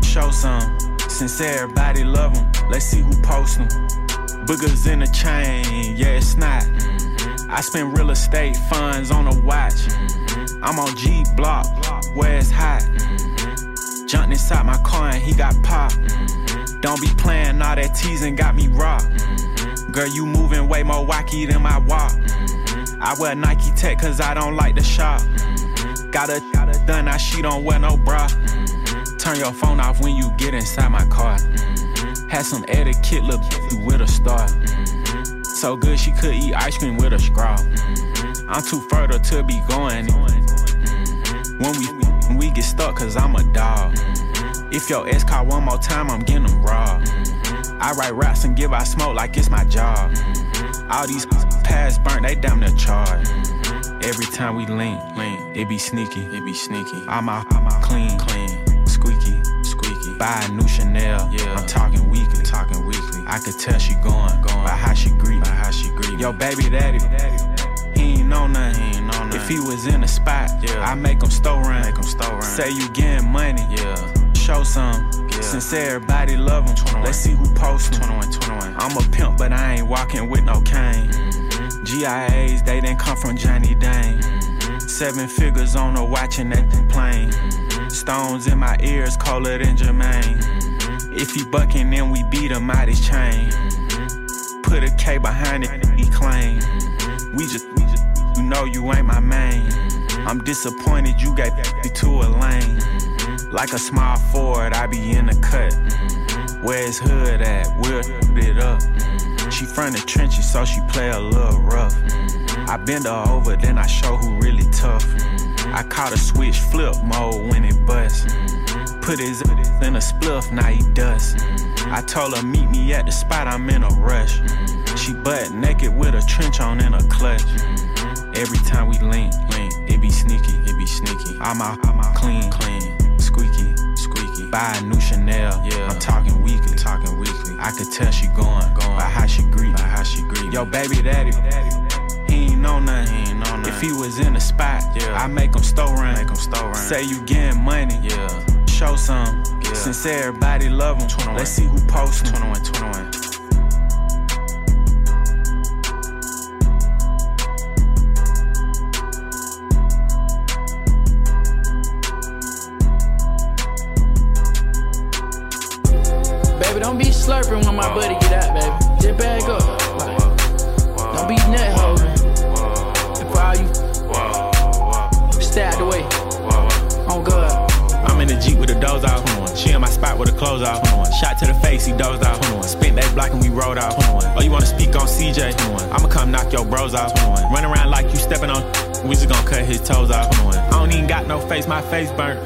show 0.03 0.31
some. 0.31 0.79
Since 1.09 1.41
everybody 1.41 2.05
love 2.05 2.37
him, 2.37 2.51
let's 2.71 2.87
see 2.87 3.01
who 3.01 3.13
post 3.23 3.59
them. 3.59 4.02
Boogers 4.47 4.91
in 4.91 5.03
a 5.03 5.07
chain, 5.07 5.97
yeah, 5.97 6.09
it's 6.09 6.37
not. 6.37 6.63
Mm-hmm. 6.63 7.51
I 7.51 7.61
spend 7.61 7.97
real 7.97 8.11
estate 8.11 8.57
funds 8.69 9.11
on 9.11 9.29
a 9.29 9.41
watch. 9.41 9.75
Mm-hmm. 9.75 10.65
I'm 10.65 10.79
on 10.81 10.97
G 10.97 11.25
Block, 11.37 11.67
where 12.17 12.39
it's 12.39 12.51
hot. 12.51 12.83
Mm-hmm. 12.83 14.07
Jumped 14.07 14.33
inside 14.33 14.67
my 14.67 14.79
car 14.79 15.11
and 15.11 15.23
he 15.23 15.33
got 15.33 15.55
popped. 15.63 15.97
Don't 16.81 17.01
be 17.01 17.09
playing 17.17 17.63
all 17.63 17.77
that 17.77 17.95
teasing, 17.95 18.35
got 18.35 18.57
me 18.57 18.67
rocked. 18.67 19.07
Girl, 19.93 20.09
you 20.09 20.27
moving 20.27 20.69
way 20.69 20.83
more 20.83 21.07
wacky 21.07 21.49
than 21.49 21.63
my 21.63 21.79
walk. 21.79 22.13
I 23.01 23.15
wear 23.21 23.37
Nike 23.37 23.71
Tech 23.77 24.01
cause 24.01 24.21
I 24.21 24.35
don't 24.35 24.57
like 24.57 24.75
the 24.75 24.83
shop. 24.83 25.21
Got 26.11 26.31
a, 26.31 26.43
got 26.53 26.75
a 26.75 26.85
done, 26.87 27.05
now 27.05 27.17
she 27.17 27.43
don't 27.43 27.63
wear 27.63 27.79
no 27.79 27.97
bra. 27.97 28.27
Turn 29.19 29.39
your 29.39 29.53
phone 29.53 29.79
off 29.79 30.01
when 30.01 30.17
you 30.17 30.31
get 30.37 30.53
inside 30.53 30.89
my 30.89 31.07
car. 31.07 31.39
Had 32.33 32.47
some 32.47 32.65
etiquette, 32.67 33.25
look 33.25 33.43
with 33.85 34.01
a 34.01 34.07
star. 34.07 34.49
Mm-hmm. 34.49 35.43
So 35.45 35.77
good 35.77 36.01
she 36.01 36.13
could 36.13 36.33
eat 36.33 36.55
ice 36.55 36.79
cream 36.79 36.97
with 36.97 37.13
a 37.13 37.19
straw. 37.19 37.59
Mm-hmm. 37.59 38.49
I'm 38.49 38.63
too 38.63 38.81
further 38.89 39.19
to 39.19 39.43
be 39.43 39.61
going. 39.69 40.07
Mm-hmm. 40.07 41.63
When 41.63 41.79
we 41.79 41.87
when 42.29 42.39
we 42.39 42.51
get 42.51 42.65
stuck, 42.65 42.97
cause 42.97 43.19
I'm 43.19 43.37
a 43.37 43.45
dog. 43.53 43.99
If 44.73 44.89
your 44.89 45.07
ex 45.07 45.25
call 45.25 45.45
one 45.45 45.65
more 45.65 45.77
time, 45.77 46.09
I'm 46.09 46.21
getting 46.21 46.47
them 46.47 46.63
raw. 46.63 47.05
I 47.79 47.93
write 47.99 48.15
raps 48.15 48.45
and 48.45 48.57
give 48.57 48.73
out 48.73 48.87
smoke 48.87 49.15
like 49.15 49.37
it's 49.37 49.51
my 49.51 49.65
job. 49.65 50.17
All 50.89 51.07
these 51.07 51.27
past 51.65 52.03
burnt, 52.03 52.23
they 52.23 52.35
damn 52.35 52.61
near 52.61 52.71
charged. 52.71 53.31
Every 54.05 54.25
time 54.25 54.57
we 54.57 54.65
link, 54.65 54.99
link, 55.19 55.39
it 55.55 55.69
be 55.69 55.77
sneaky, 55.77 56.23
it 56.23 56.43
be 56.47 56.55
sneaky. 56.55 57.05
I'm 57.09 57.29
out, 57.29 57.45
I'm 57.55 57.67
out 57.67 57.83
clean, 57.83 58.19
clean. 58.19 58.62
Buy 60.23 60.41
a 60.49 60.53
new 60.53 60.69
Chanel, 60.69 61.29
yeah. 61.33 61.53
I'm 61.57 61.67
talking 61.67 62.09
weekly, 62.09 62.45
talking 62.45 62.87
weekly. 62.87 63.25
I 63.27 63.41
could 63.41 63.59
tell 63.59 63.77
she 63.81 63.95
going, 63.95 64.41
going 64.41 64.63
by 64.63 64.69
how 64.69 64.95
she 64.95 65.11
greet, 65.11 65.43
by 65.43 65.51
how 65.51 65.73
she 65.73 65.89
greet. 65.89 66.17
Yo, 66.17 66.33
baby 66.33 66.71
daddy, 66.71 67.01
he 67.97 68.21
ain't 68.21 68.29
know 68.29 68.47
nothing. 68.47 68.85
He 68.85 68.99
ain't 68.99 69.07
know 69.07 69.25
nothing. 69.25 69.41
If 69.41 69.49
he 69.49 69.59
was 69.59 69.89
in 69.89 70.05
a 70.05 70.07
spot, 70.07 70.49
yeah. 70.63 70.79
I 70.79 70.95
make 70.95 71.21
him 71.21 71.31
store 71.31 71.63
run, 71.63 71.83
make 71.83 71.97
him 71.97 72.05
store 72.05 72.35
run. 72.35 72.43
Say 72.43 72.71
you 72.71 72.89
getting 72.91 73.29
money, 73.31 73.67
yeah. 73.69 73.97
Show 74.35 74.63
some. 74.63 75.11
Yeah. 75.13 75.41
Since 75.41 75.73
everybody 75.73 76.37
love 76.37 76.69
him, 76.69 77.03
let's 77.03 77.19
see 77.19 77.33
who 77.33 77.53
post 77.57 77.93
21, 77.95 78.31
21. 78.31 78.77
I'm 78.79 78.97
a 78.97 79.11
pimp, 79.11 79.39
but 79.39 79.53
I 79.53 79.79
ain't 79.79 79.89
walking 79.89 80.31
with 80.31 80.45
no 80.45 80.61
cane. 80.61 81.11
Mm-hmm. 81.11 81.83
GIAs, 81.83 82.65
they 82.65 82.81
didn't 82.81 83.01
come 83.01 83.17
from 83.17 83.37
Johnny 83.37 83.75
Dang. 83.75 84.21
Mm-hmm. 84.21 84.79
Seven 84.87 85.27
figures 85.27 85.75
on 85.75 85.97
a 85.97 86.05
watching 86.05 86.51
that 86.51 86.71
plane. 86.89 87.32
Stones 87.93 88.47
in 88.47 88.59
my 88.59 88.77
ears, 88.83 89.17
colder 89.17 89.59
than 89.59 89.77
Jermaine. 89.77 90.43
Mm-hmm. 90.43 91.13
If 91.15 91.31
he 91.33 91.45
bucking, 91.45 91.91
then 91.91 92.11
we 92.11 92.23
beat 92.25 92.51
him 92.51 92.71
out 92.71 92.89
his 92.89 93.01
chain. 93.01 93.51
Mm-hmm. 93.51 94.63
Put 94.63 94.83
a 94.83 94.91
K 94.97 95.19
behind 95.19 95.65
it, 95.65 95.71
he 95.97 96.11
claim. 96.11 96.59
Mm-hmm. 96.59 97.37
We 97.37 97.47
just, 97.47 97.69
we 97.77 97.83
just, 97.83 98.05
you 98.37 98.43
know 98.43 98.65
you 98.65 98.93
ain't 98.93 99.07
my 99.07 99.21
main. 99.21 99.69
I'm 100.27 100.43
disappointed 100.43 101.21
you 101.21 101.37
got 101.37 101.55
me 101.85 101.91
to 101.91 102.07
a 102.07 102.29
lane. 102.41 102.81
Like 103.53 103.73
a 103.73 103.79
small 103.79 104.17
Ford, 104.17 104.73
I 104.73 104.87
be 104.87 105.13
in 105.13 105.27
the 105.27 105.37
cut. 105.37 105.73
Where's 106.63 106.99
hood 106.99 107.43
at? 107.43 107.69
We'll 107.79 108.03
put 108.03 108.45
it 108.45 108.59
up. 108.59 108.81
She 109.53 109.67
from 109.67 109.93
the 109.93 110.03
trenches, 110.07 110.51
so 110.51 110.65
she 110.65 110.81
play 110.89 111.11
a 111.11 111.21
little 111.21 111.61
rough. 111.61 111.95
I 112.69 112.79
bend 112.79 113.05
her 113.05 113.25
over, 113.29 113.55
then 113.57 113.79
I 113.79 113.87
show 113.87 114.17
who 114.17 114.39
really 114.39 114.65
tough. 114.71 115.05
I 115.73 115.83
caught 115.83 116.13
a 116.13 116.19
switch 116.19 116.59
flip 116.59 116.95
mode 117.03 117.51
when 117.51 117.65
it 117.65 117.87
bust. 117.87 118.27
Mm-hmm. 118.27 119.01
Put 119.01 119.19
his 119.19 119.41
in 119.41 119.97
a 119.97 120.01
spliff, 120.01 120.53
now 120.53 120.67
he 120.67 120.83
dust. 120.93 121.37
Mm-hmm. 121.39 121.93
I 121.95 122.03
told 122.03 122.37
her 122.37 122.43
meet 122.43 122.69
me 122.71 122.93
at 122.93 123.07
the 123.07 123.13
spot, 123.13 123.47
I'm 123.47 123.69
in 123.71 123.83
a 123.83 123.89
rush. 123.89 124.39
Mm-hmm. 124.39 124.97
She 124.97 125.15
butt 125.15 125.53
naked 125.53 125.97
with 125.97 126.15
a 126.15 126.21
trench 126.23 126.61
on 126.61 126.81
in 126.81 126.93
a 126.93 127.03
clutch. 127.09 127.43
Every 128.37 128.59
time 128.59 128.89
we 128.89 128.99
link, 128.99 129.33
link, 129.51 129.73
it 129.91 130.01
be 130.01 130.11
sneaky, 130.11 130.53
it 130.69 130.77
be 130.77 130.87
sneaky. 130.87 131.37
I'm 131.41 131.63
out, 131.63 131.79
I'm 131.87 132.01
out 132.01 132.15
clean, 132.15 132.51
clean, 132.51 133.19
squeaky, 133.19 133.75
squeaky. 133.97 134.51
Buy 134.51 134.77
a 134.77 134.85
new 134.85 135.01
Chanel, 135.01 135.63
yeah. 135.65 135.89
I'm 135.89 135.99
talking 135.99 136.43
weekly, 136.43 136.77
talking 136.77 137.19
weekly. 137.19 137.57
I 137.59 137.71
could 137.73 137.91
tell 137.91 138.11
she 138.11 138.27
going, 138.29 138.73
going 138.75 138.97
by 138.97 139.09
how 139.09 139.27
she 139.27 139.43
greet, 139.45 139.75
by 139.77 139.83
how 139.83 140.03
she 140.03 140.23
greet. 140.23 140.53
Yo, 140.53 140.67
baby 140.67 141.01
daddy. 141.03 141.31
daddy, 141.31 141.92
he 142.33 142.53
ain't 142.53 142.61
know 142.61 142.81
nothing. 142.81 143.15
He 143.15 143.31
ain't 143.31 143.39
know 143.41 143.57
nothing. 143.57 143.75
If 143.75 143.81
he 143.81 143.93
was 143.93 144.19
in 144.19 144.33
the 144.33 144.41
spot, 144.41 144.83
yeah. 144.97 145.15
I 145.15 145.27
make 145.27 145.55
him 145.55 145.63
store 145.63 145.95
run. 145.95 146.15
Make 146.15 146.29
him 146.29 146.37
store 146.37 146.65
run. 146.65 146.75
Say 146.75 147.03
you 147.03 147.21
getting 147.23 147.61
money, 147.61 147.99
yeah. 148.03 148.65
Show 148.67 148.97
some. 148.97 149.43
Yeah. 149.63 149.73
Since 149.75 150.07
everybody 150.07 150.69
love 150.69 150.99
him, 151.01 151.09
21. 151.09 151.37
let's 151.37 151.51
see 151.51 151.65
who 151.65 151.79
posts 151.87 152.29
21, 152.31 152.63
21. 152.63 153.11
Baby, 166.61 166.81
don't 166.81 166.99
be 166.99 167.07
slurping 167.07 167.65
when 167.67 167.77
my 167.77 167.93
buddy 167.95 168.15
get 168.21 168.45
out, 168.45 168.55
baby. 168.55 169.03
Just 169.03 169.19
back 169.19 169.43
up. 169.45 169.83
Don't 171.15 171.29
be 171.29 171.37
nut 171.51 171.92
stay 175.53 175.63
out 175.65 175.77
the 175.77 175.85
way. 175.85 176.03
On 177.13 177.21
oh, 177.21 177.23
God. 177.23 177.71
I'm 178.09 178.21
in 178.23 178.29
the 178.29 178.41
Jeep 178.41 178.59
with 178.59 178.71
the 178.71 178.81
doors 178.81 179.05
off. 179.05 179.23
She 179.57 179.71
in 179.71 179.81
my 179.83 179.89
spot 179.91 180.19
with 180.19 180.31
the 180.31 180.37
clothes 180.37 180.63
off. 180.63 180.81
Shot 181.21 181.39
to 181.39 181.47
the 181.47 181.55
face, 181.55 181.85
he 181.85 181.93
dozed 181.93 182.25
off. 182.25 182.43
Spent 182.65 182.97
that 182.97 183.15
block 183.15 183.33
and 183.33 183.43
we 183.43 183.51
rode 183.51 183.77
off. 183.77 183.95
Oh, 184.35 184.41
you 184.43 184.51
wanna 184.51 184.65
speak 184.65 184.97
on 184.97 185.07
CJ? 185.07 185.53
On. 185.71 185.93
I'ma 185.93 186.09
come 186.09 186.31
knock 186.31 186.53
your 186.53 186.65
bros 186.65 186.95
off. 186.95 187.13
Run 187.53 187.65
around 187.65 187.91
like 187.91 188.07
you 188.07 188.17
stepping 188.17 188.49
on. 188.49 188.63
We 189.07 189.15
just 189.15 189.29
gonna 189.29 189.47
cut 189.47 189.65
his 189.65 189.81
toes 189.81 190.11
off. 190.11 190.33
I 190.33 190.71
don't 190.71 190.91
even 190.91 191.07
got 191.07 191.27
no 191.27 191.39
face, 191.39 191.69
my 191.69 191.83
face 191.83 192.11
burnt. 192.13 192.41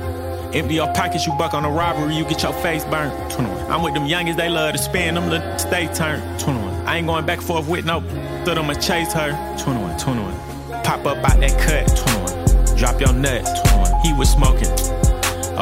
Empty 0.55 0.75
your 0.75 0.93
pockets, 0.93 1.27
you 1.27 1.33
buck 1.39 1.55
on 1.55 1.65
a 1.65 1.71
robbery, 1.71 2.17
you 2.17 2.25
get 2.25 2.43
your 2.43 2.55
face 2.55 2.85
burnt. 2.87 3.13
21. 3.33 3.71
I'm 3.71 3.83
with 3.83 3.95
them 3.95 4.07
youngest, 4.07 4.37
they 4.37 4.49
love 4.49 4.73
to 4.73 4.79
spin, 4.79 5.15
them 5.15 5.31
little 5.31 5.59
stay 5.59 5.87
turned. 5.95 6.41
21. 6.41 6.87
I 6.87 6.97
ain't 6.97 7.07
going 7.07 7.25
back 7.25 7.39
and 7.39 7.47
forth 7.47 7.69
with 7.69 7.85
no, 7.85 8.03
so 8.45 8.53
I'ma 8.53 8.75
chase 8.75 9.13
her. 9.13 9.31
21, 9.63 9.97
21. 9.99 10.83
Pop 10.83 11.07
up 11.07 11.19
out 11.19 11.41
that 11.41 11.57
cut. 11.61 11.97
21. 11.97 12.26
Drop 12.77 13.01
your 13.01 13.13
nuts. 13.13 13.61
21. 13.71 14.01
He 14.03 14.13
was 14.13 14.31
smoking. 14.31 14.71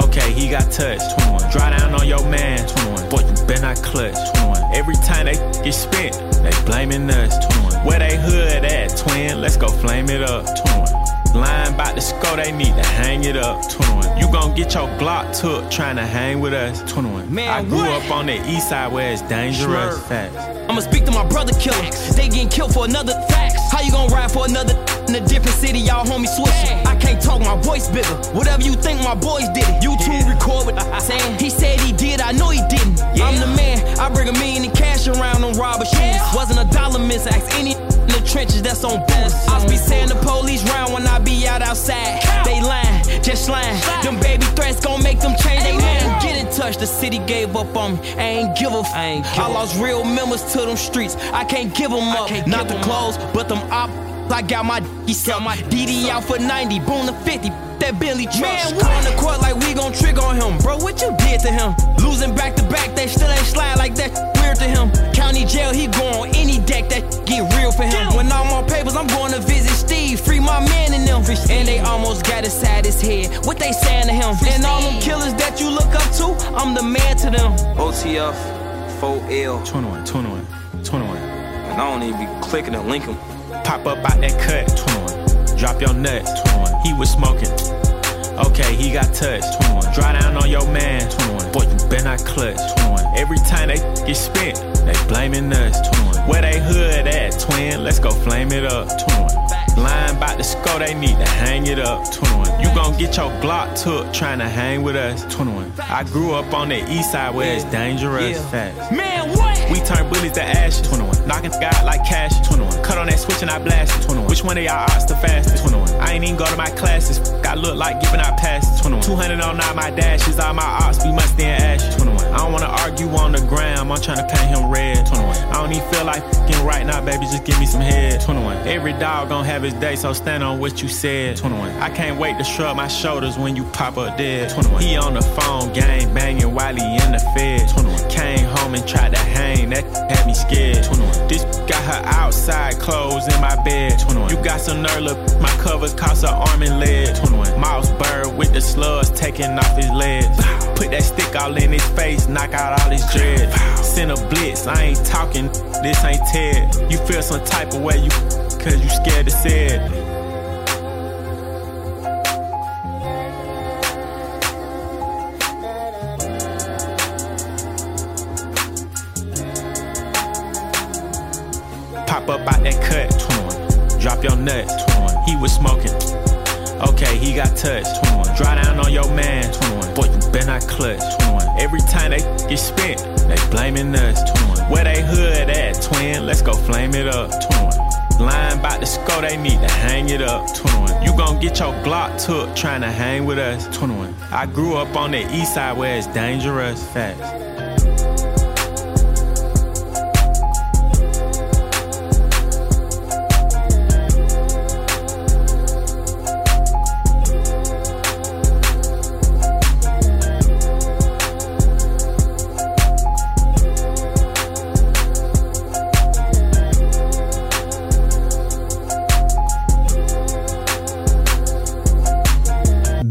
Okay, 0.02 0.32
he 0.32 0.50
got 0.50 0.70
touched. 0.72 1.16
21. 1.22 1.50
Dry 1.52 1.70
down 1.70 1.94
on 1.94 2.08
your 2.08 2.24
man. 2.28 2.66
21. 2.66 3.08
Boy, 3.08 3.20
you 3.20 3.46
been 3.46 3.62
not 3.62 3.76
clutch. 3.76 4.16
21. 4.34 4.74
Every 4.74 4.96
time 4.96 5.26
they 5.26 5.34
get 5.62 5.72
spent, 5.72 6.14
they 6.42 6.50
blaming 6.66 7.08
us. 7.10 7.38
21. 7.46 7.86
Where 7.86 7.98
they 8.00 8.16
hood 8.16 8.64
at, 8.64 8.96
twin? 8.96 9.40
Let's 9.40 9.56
go 9.56 9.68
flame 9.68 10.10
it 10.10 10.22
up. 10.22 10.44
21. 10.66 11.40
Line 11.40 11.74
about 11.74 11.94
to 11.94 12.00
score, 12.00 12.36
they 12.36 12.50
need 12.52 12.74
to 12.74 12.84
hang 12.84 13.24
it 13.24 13.36
up. 13.36 13.68
21. 13.70 14.18
You 14.18 14.30
gon' 14.32 14.54
get 14.54 14.74
your 14.74 14.88
Glock 14.98 15.38
took 15.38 15.70
trying 15.70 15.96
to 15.96 16.06
hang 16.06 16.40
with 16.40 16.52
us. 16.52 16.82
21. 16.92 17.32
Man, 17.32 17.48
I 17.48 17.62
grew 17.62 17.78
what? 17.78 18.02
up 18.02 18.10
on 18.10 18.26
the 18.26 18.36
east 18.50 18.68
side 18.68 18.92
where 18.92 19.12
it's 19.12 19.22
dangerous. 19.22 20.00
Facts. 20.06 20.36
I'ma 20.68 20.80
speak 20.80 21.04
to 21.04 21.12
my 21.12 21.26
brother 21.28 21.52
killer. 21.60 21.90
They 22.16 22.28
getting 22.28 22.48
killed 22.48 22.74
for 22.74 22.84
another 22.84 23.12
facts. 23.28 23.60
How 23.70 23.80
you 23.80 23.92
gonna 23.92 24.12
ride 24.12 24.30
for 24.32 24.46
another 24.46 24.74
in 25.08 25.14
a 25.14 25.26
different 25.26 25.56
city? 25.56 25.78
Y'all 25.78 26.04
homies 26.04 26.34
switching. 26.34 26.83
I 27.04 27.08
can't 27.08 27.22
talk, 27.22 27.40
my 27.40 27.60
voice 27.60 27.88
bigger. 27.88 28.16
Whatever 28.32 28.62
you 28.62 28.72
think, 28.72 29.02
my 29.02 29.14
boys 29.14 29.48
did 29.52 29.64
it. 29.68 29.82
You 29.82 29.96
two 30.00 30.16
record 30.26 30.64
with 30.66 30.80
saying 31.02 31.38
he 31.38 31.50
said 31.50 31.78
he 31.80 31.92
did. 31.92 32.20
I 32.20 32.32
know 32.32 32.48
he 32.48 32.60
didn't. 32.68 33.00
I'm 33.20 33.38
the 33.38 33.46
man. 33.56 33.98
I 33.98 34.08
bring 34.08 34.28
a 34.28 34.32
million 34.32 34.64
in 34.64 34.70
cash 34.70 35.06
around 35.06 35.44
on 35.44 35.52
robber 35.54 35.84
shoes. 35.84 36.16
Wasn't 36.34 36.58
a 36.58 36.64
dollar 36.72 36.98
miss. 36.98 37.26
Ask 37.26 37.54
any 37.58 37.74
in 37.74 38.08
the 38.08 38.24
trenches 38.26 38.62
that's 38.62 38.84
on 38.84 39.00
boost. 39.06 39.36
I 39.48 39.60
be 39.68 39.76
saying 39.76 40.08
the 40.08 40.16
police 40.16 40.62
round 40.70 40.94
when 40.94 41.06
I 41.06 41.18
be 41.18 41.46
out 41.46 41.60
outside. 41.60 42.22
They 42.44 42.60
lying, 42.62 43.22
just 43.22 43.50
lying. 43.50 43.78
Them 44.02 44.18
baby 44.20 44.44
threats 44.56 44.80
gon' 44.80 45.02
make 45.02 45.20
them 45.20 45.34
change 45.42 45.62
they 45.62 45.76
mind. 45.76 46.22
Get 46.22 46.36
in 46.38 46.50
touch, 46.50 46.78
the 46.78 46.86
city 46.86 47.18
gave 47.26 47.54
up 47.54 47.76
on 47.76 47.96
me. 47.96 48.14
I 48.14 48.22
ain't 48.40 48.56
give 48.56 48.72
a 48.72 48.78
f- 48.78 48.94
I 48.94 49.46
lost 49.48 49.78
real 49.78 50.04
members 50.04 50.42
to 50.54 50.60
them 50.60 50.76
streets. 50.76 51.16
I 51.16 51.44
can't 51.44 51.74
give 51.74 51.90
them 51.90 52.08
up. 52.16 52.30
Not 52.46 52.68
the 52.68 52.80
clothes, 52.80 53.18
but 53.34 53.48
them 53.48 53.58
op. 53.70 53.90
I 54.30 54.40
got 54.40 54.64
my 54.64 54.80
he 55.06 55.12
sell 55.12 55.40
my 55.40 55.56
DD 55.56 56.08
out 56.08 56.24
for 56.24 56.38
90, 56.38 56.80
boom 56.80 57.06
to 57.06 57.12
50. 57.24 57.48
That 57.80 57.98
Billy 57.98 58.24
truck. 58.26 58.40
Man, 58.40 58.76
we 58.76 58.82
on 58.82 59.04
the 59.04 59.14
court 59.20 59.40
like 59.40 59.56
we 59.56 59.74
gon' 59.74 59.92
trick 59.92 60.16
on 60.16 60.36
him. 60.36 60.56
Bro, 60.58 60.78
what 60.78 61.02
you 61.02 61.14
did 61.18 61.40
to 61.40 61.50
him? 61.50 61.74
Losing 61.98 62.34
back 62.34 62.54
to 62.56 62.62
back, 62.64 62.94
they 62.94 63.08
still 63.08 63.28
ain't 63.28 63.44
slide 63.44 63.76
like 63.76 63.94
that. 63.96 64.14
Weird 64.40 64.56
to 64.58 64.64
him. 64.64 64.90
County 65.12 65.44
jail, 65.44 65.72
he 65.72 65.88
go 65.88 66.22
on 66.22 66.28
any 66.34 66.58
deck 66.64 66.88
that 66.90 67.02
get 67.26 67.42
real 67.58 67.72
for 67.72 67.82
him. 67.82 68.14
When 68.14 68.30
I'm 68.30 68.48
on 68.52 68.66
papers, 68.68 68.96
I'm 68.96 69.08
going 69.08 69.32
to 69.32 69.40
visit 69.40 69.74
Steve, 69.74 70.20
free 70.20 70.40
my 70.40 70.60
man 70.60 70.94
and 70.94 71.06
them. 71.06 71.22
And 71.50 71.68
they 71.68 71.80
almost 71.80 72.24
got 72.24 72.44
inside 72.44 72.84
his 72.84 73.00
head. 73.00 73.44
What 73.44 73.58
they 73.58 73.72
saying 73.72 74.06
to 74.06 74.12
him? 74.12 74.34
And 74.46 74.64
all 74.64 74.80
them 74.80 75.00
killers 75.02 75.34
that 75.34 75.60
you 75.60 75.68
look 75.68 75.92
up 75.94 76.08
to, 76.18 76.26
I'm 76.54 76.74
the 76.74 76.82
man 76.82 77.16
to 77.18 77.30
them. 77.30 77.52
OTF 77.76 78.36
4L. 79.00 79.66
21, 79.66 80.04
21, 80.04 80.46
21. 80.84 81.16
And 81.16 81.80
I 81.80 81.90
don't 81.90 82.02
even 82.02 82.20
be 82.20 82.40
clicking 82.40 82.74
and 82.74 82.88
linking. 82.88 83.16
Pop 83.64 83.86
up 83.86 83.98
out 83.98 84.20
that 84.20 84.38
cut. 84.40 84.93
21. 85.54 85.56
Drop 85.56 85.80
your 85.80 85.94
nuts. 85.94 86.40
21. 86.52 86.80
He 86.82 86.92
was 86.94 87.10
smoking. 87.10 87.50
Okay, 88.38 88.74
he 88.74 88.92
got 88.92 89.12
touched. 89.14 89.60
21. 89.62 89.94
Dry 89.94 90.12
down 90.12 90.36
on 90.36 90.50
your 90.50 90.66
man. 90.72 91.08
21. 91.10 91.52
Boy, 91.52 91.62
you 91.62 91.88
been 91.88 92.04
not 92.04 92.18
clutch. 92.24 92.58
21. 92.76 93.16
Every 93.16 93.38
time 93.38 93.68
they 93.68 93.78
get 94.06 94.16
spent, 94.16 94.56
they 94.84 94.94
blaming 95.08 95.52
us. 95.52 95.88
21. 95.88 96.28
Where 96.28 96.42
they 96.42 96.58
hood 96.58 97.06
at, 97.06 97.38
twin? 97.38 97.84
Let's 97.84 97.98
go 97.98 98.10
flame 98.10 98.52
it 98.52 98.64
up. 98.64 98.88
21. 99.06 99.30
Line 99.76 100.16
about 100.16 100.38
to 100.38 100.44
score, 100.44 100.78
they 100.78 100.94
need 100.94 101.16
to 101.18 101.26
hang 101.26 101.66
it 101.66 101.78
up. 101.78 102.10
21. 102.12 102.60
You 102.60 102.74
gon' 102.74 102.96
get 102.96 103.16
your 103.16 103.30
Glock 103.42 103.80
took 103.80 104.12
trying 104.12 104.38
to 104.38 104.48
hang 104.48 104.82
with 104.82 104.96
us. 104.96 105.24
21. 105.34 105.72
I 105.78 106.04
grew 106.04 106.34
up 106.34 106.52
on 106.54 106.68
the 106.68 106.78
east 106.92 107.12
side 107.12 107.34
where 107.34 107.54
it's 107.54 107.64
dangerous. 107.64 108.38
Yeah. 108.52 108.88
Man, 108.92 109.36
what? 109.36 109.70
We 109.70 109.80
turn 109.80 110.08
bullets 110.08 110.34
to 110.34 110.42
ashes. 110.42 110.86
21. 110.88 111.13
Knocking 111.26 111.50
God 111.52 111.84
like 111.84 112.04
cash. 112.04 112.32
21. 112.46 112.82
Cut 112.82 112.98
on 112.98 113.06
that 113.06 113.18
switch 113.18 113.42
and 113.42 113.50
I 113.50 113.58
blast 113.58 113.98
it. 113.98 114.04
21. 114.04 114.28
Which 114.28 114.44
one 114.44 114.58
of 114.58 114.64
y'all 114.64 114.84
odds 114.90 115.06
the 115.06 115.16
fastest? 115.16 115.66
21. 115.66 115.88
I 116.00 116.12
ain't 116.12 116.24
even 116.24 116.36
go 116.36 116.46
to 116.46 116.56
my 116.56 116.70
classes. 116.70 117.18
I 117.44 117.54
look 117.54 117.76
like 117.76 118.00
giving 118.00 118.20
out 118.20 118.36
passes. 118.36 118.80
21. 118.80 119.02
200 119.02 119.40
on 119.40 119.60
all 119.60 119.74
my 119.74 119.90
dashes. 119.90 120.38
All 120.38 120.54
my 120.54 120.62
ops 120.62 121.02
be 121.02 121.12
musty 121.12 121.44
and 121.44 121.62
ashes. 121.62 121.96
21. 121.96 122.24
I 122.32 122.36
don't 122.38 122.52
wanna 122.52 122.66
argue 122.66 123.08
on 123.10 123.32
the 123.32 123.40
gram. 123.46 123.90
I'm 123.90 124.00
trying 124.00 124.18
to 124.18 124.34
paint 124.34 124.56
him 124.56 124.70
red. 124.70 125.06
21. 125.06 125.36
I 125.36 125.52
don't 125.54 125.72
even 125.72 125.88
feel 125.90 126.04
like 126.04 126.22
fucking 126.34 126.66
right 126.66 126.84
now, 126.84 127.00
baby. 127.04 127.24
Just 127.26 127.44
give 127.44 127.58
me 127.58 127.66
some 127.66 127.80
head. 127.80 128.20
21. 128.20 128.66
Every 128.66 128.92
dog 128.92 129.28
gon' 129.28 129.44
have 129.44 129.62
his 129.62 129.74
day, 129.74 129.96
so 129.96 130.12
stand 130.12 130.42
on 130.42 130.58
what 130.58 130.82
you 130.82 130.88
said. 130.88 131.36
21. 131.36 131.70
I 131.80 131.90
can't 131.90 132.18
wait 132.18 132.38
to 132.38 132.44
shrug 132.44 132.76
my 132.76 132.88
shoulders 132.88 133.38
when 133.38 133.56
you 133.56 133.64
pop 133.64 133.96
up 133.96 134.16
dead. 134.18 134.50
21. 134.50 134.82
He 134.82 134.96
on 134.96 135.14
the 135.14 135.22
phone, 135.22 135.72
gang 135.72 136.12
banging 136.12 136.54
while 136.54 136.74
he 136.74 136.82
in 136.82 137.12
the 137.12 137.20
fed. 137.34 137.68
21. 137.70 138.10
Came 138.10 138.44
home 138.44 138.74
and 138.74 138.86
tried 138.86 139.12
to 139.12 139.18
hang, 139.18 139.70
that 139.70 139.84
had 140.10 140.26
me 140.26 140.34
scared. 140.34 140.84
21. 140.84 141.13
This 141.28 141.44
got 141.66 141.82
her 141.84 142.02
outside 142.04 142.78
clothes 142.78 143.26
in 143.32 143.40
my 143.40 143.56
bed. 143.64 143.98
21. 144.00 144.30
You 144.30 144.42
got 144.44 144.60
some 144.60 144.82
nerve, 144.82 145.02
look, 145.02 145.18
my 145.40 145.50
covers 145.62 145.94
cost 145.94 146.24
her 146.24 146.28
arm 146.28 146.62
and 146.62 146.78
leg. 146.78 147.14
21. 147.16 147.60
Mouse 147.60 147.90
bird 147.92 148.36
with 148.36 148.52
the 148.52 148.60
slugs 148.60 149.10
taking 149.10 149.58
off 149.58 149.76
his 149.76 149.90
legs. 149.90 150.36
Put 150.76 150.90
that 150.90 151.02
stick 151.02 151.34
all 151.36 151.56
in 151.56 151.72
his 151.72 151.86
face, 151.90 152.28
knock 152.28 152.52
out 152.52 152.80
all 152.80 152.90
his 152.90 153.04
dreads. 153.12 153.54
Send 153.80 154.10
a 154.10 154.16
blitz, 154.28 154.66
I 154.66 154.82
ain't 154.82 155.04
talking, 155.06 155.46
this 155.82 156.04
ain't 156.04 156.20
Ted. 156.32 156.74
You 156.90 156.98
feel 156.98 157.22
some 157.22 157.44
type 157.44 157.72
of 157.74 157.82
way, 157.82 157.98
you 157.98 158.10
cause 158.10 158.82
you 158.82 158.88
scared 158.88 159.26
to 159.26 159.30
say 159.30 159.66
it. 159.66 160.03
Pop 172.26 172.40
up 172.40 172.54
out 172.54 172.62
that 172.62 172.80
cut, 172.80 173.10
21. 173.20 174.00
Drop 174.00 174.24
your 174.24 174.36
nuts, 174.36 174.72
21. 174.94 175.24
He 175.24 175.36
was 175.36 175.52
smoking. 175.52 175.92
Okay, 176.80 177.18
he 177.18 177.34
got 177.34 177.54
touched, 177.54 178.02
21. 178.06 178.34
Dry 178.34 178.62
down 178.62 178.80
on 178.80 178.90
your 178.90 179.06
man, 179.14 179.52
21. 179.52 179.94
Boy, 179.94 180.04
you 180.06 180.32
better 180.32 180.46
not 180.46 180.62
clutch, 180.66 181.02
21. 181.20 181.60
Every 181.60 181.80
time 181.80 182.12
they 182.12 182.20
get 182.48 182.56
spent, 182.56 183.04
they 183.28 183.36
blaming 183.50 183.94
us, 183.94 184.22
21. 184.56 184.70
Where 184.70 184.84
they 184.84 185.02
hood 185.02 185.50
at, 185.50 185.82
twin? 185.82 186.24
Let's 186.24 186.40
go 186.40 186.54
flame 186.54 186.94
it 186.94 187.08
up, 187.08 187.30
21. 187.52 188.26
Line 188.26 188.58
about 188.58 188.80
to 188.80 188.86
score, 188.86 189.20
they 189.20 189.36
need 189.36 189.60
to 189.60 189.70
hang 189.70 190.08
it 190.08 190.22
up, 190.22 190.54
21. 190.54 191.02
You 191.02 191.14
gon' 191.18 191.38
get 191.40 191.58
your 191.58 191.74
Glock 191.84 192.24
took 192.24 192.56
trying 192.56 192.80
to 192.80 192.90
hang 192.90 193.26
with 193.26 193.38
us, 193.38 193.68
21. 193.76 194.14
I 194.32 194.46
grew 194.46 194.76
up 194.76 194.96
on 194.96 195.10
the 195.10 195.20
east 195.36 195.52
side 195.52 195.76
where 195.76 195.98
it's 195.98 196.06
dangerous, 196.06 196.82
facts. 196.90 197.53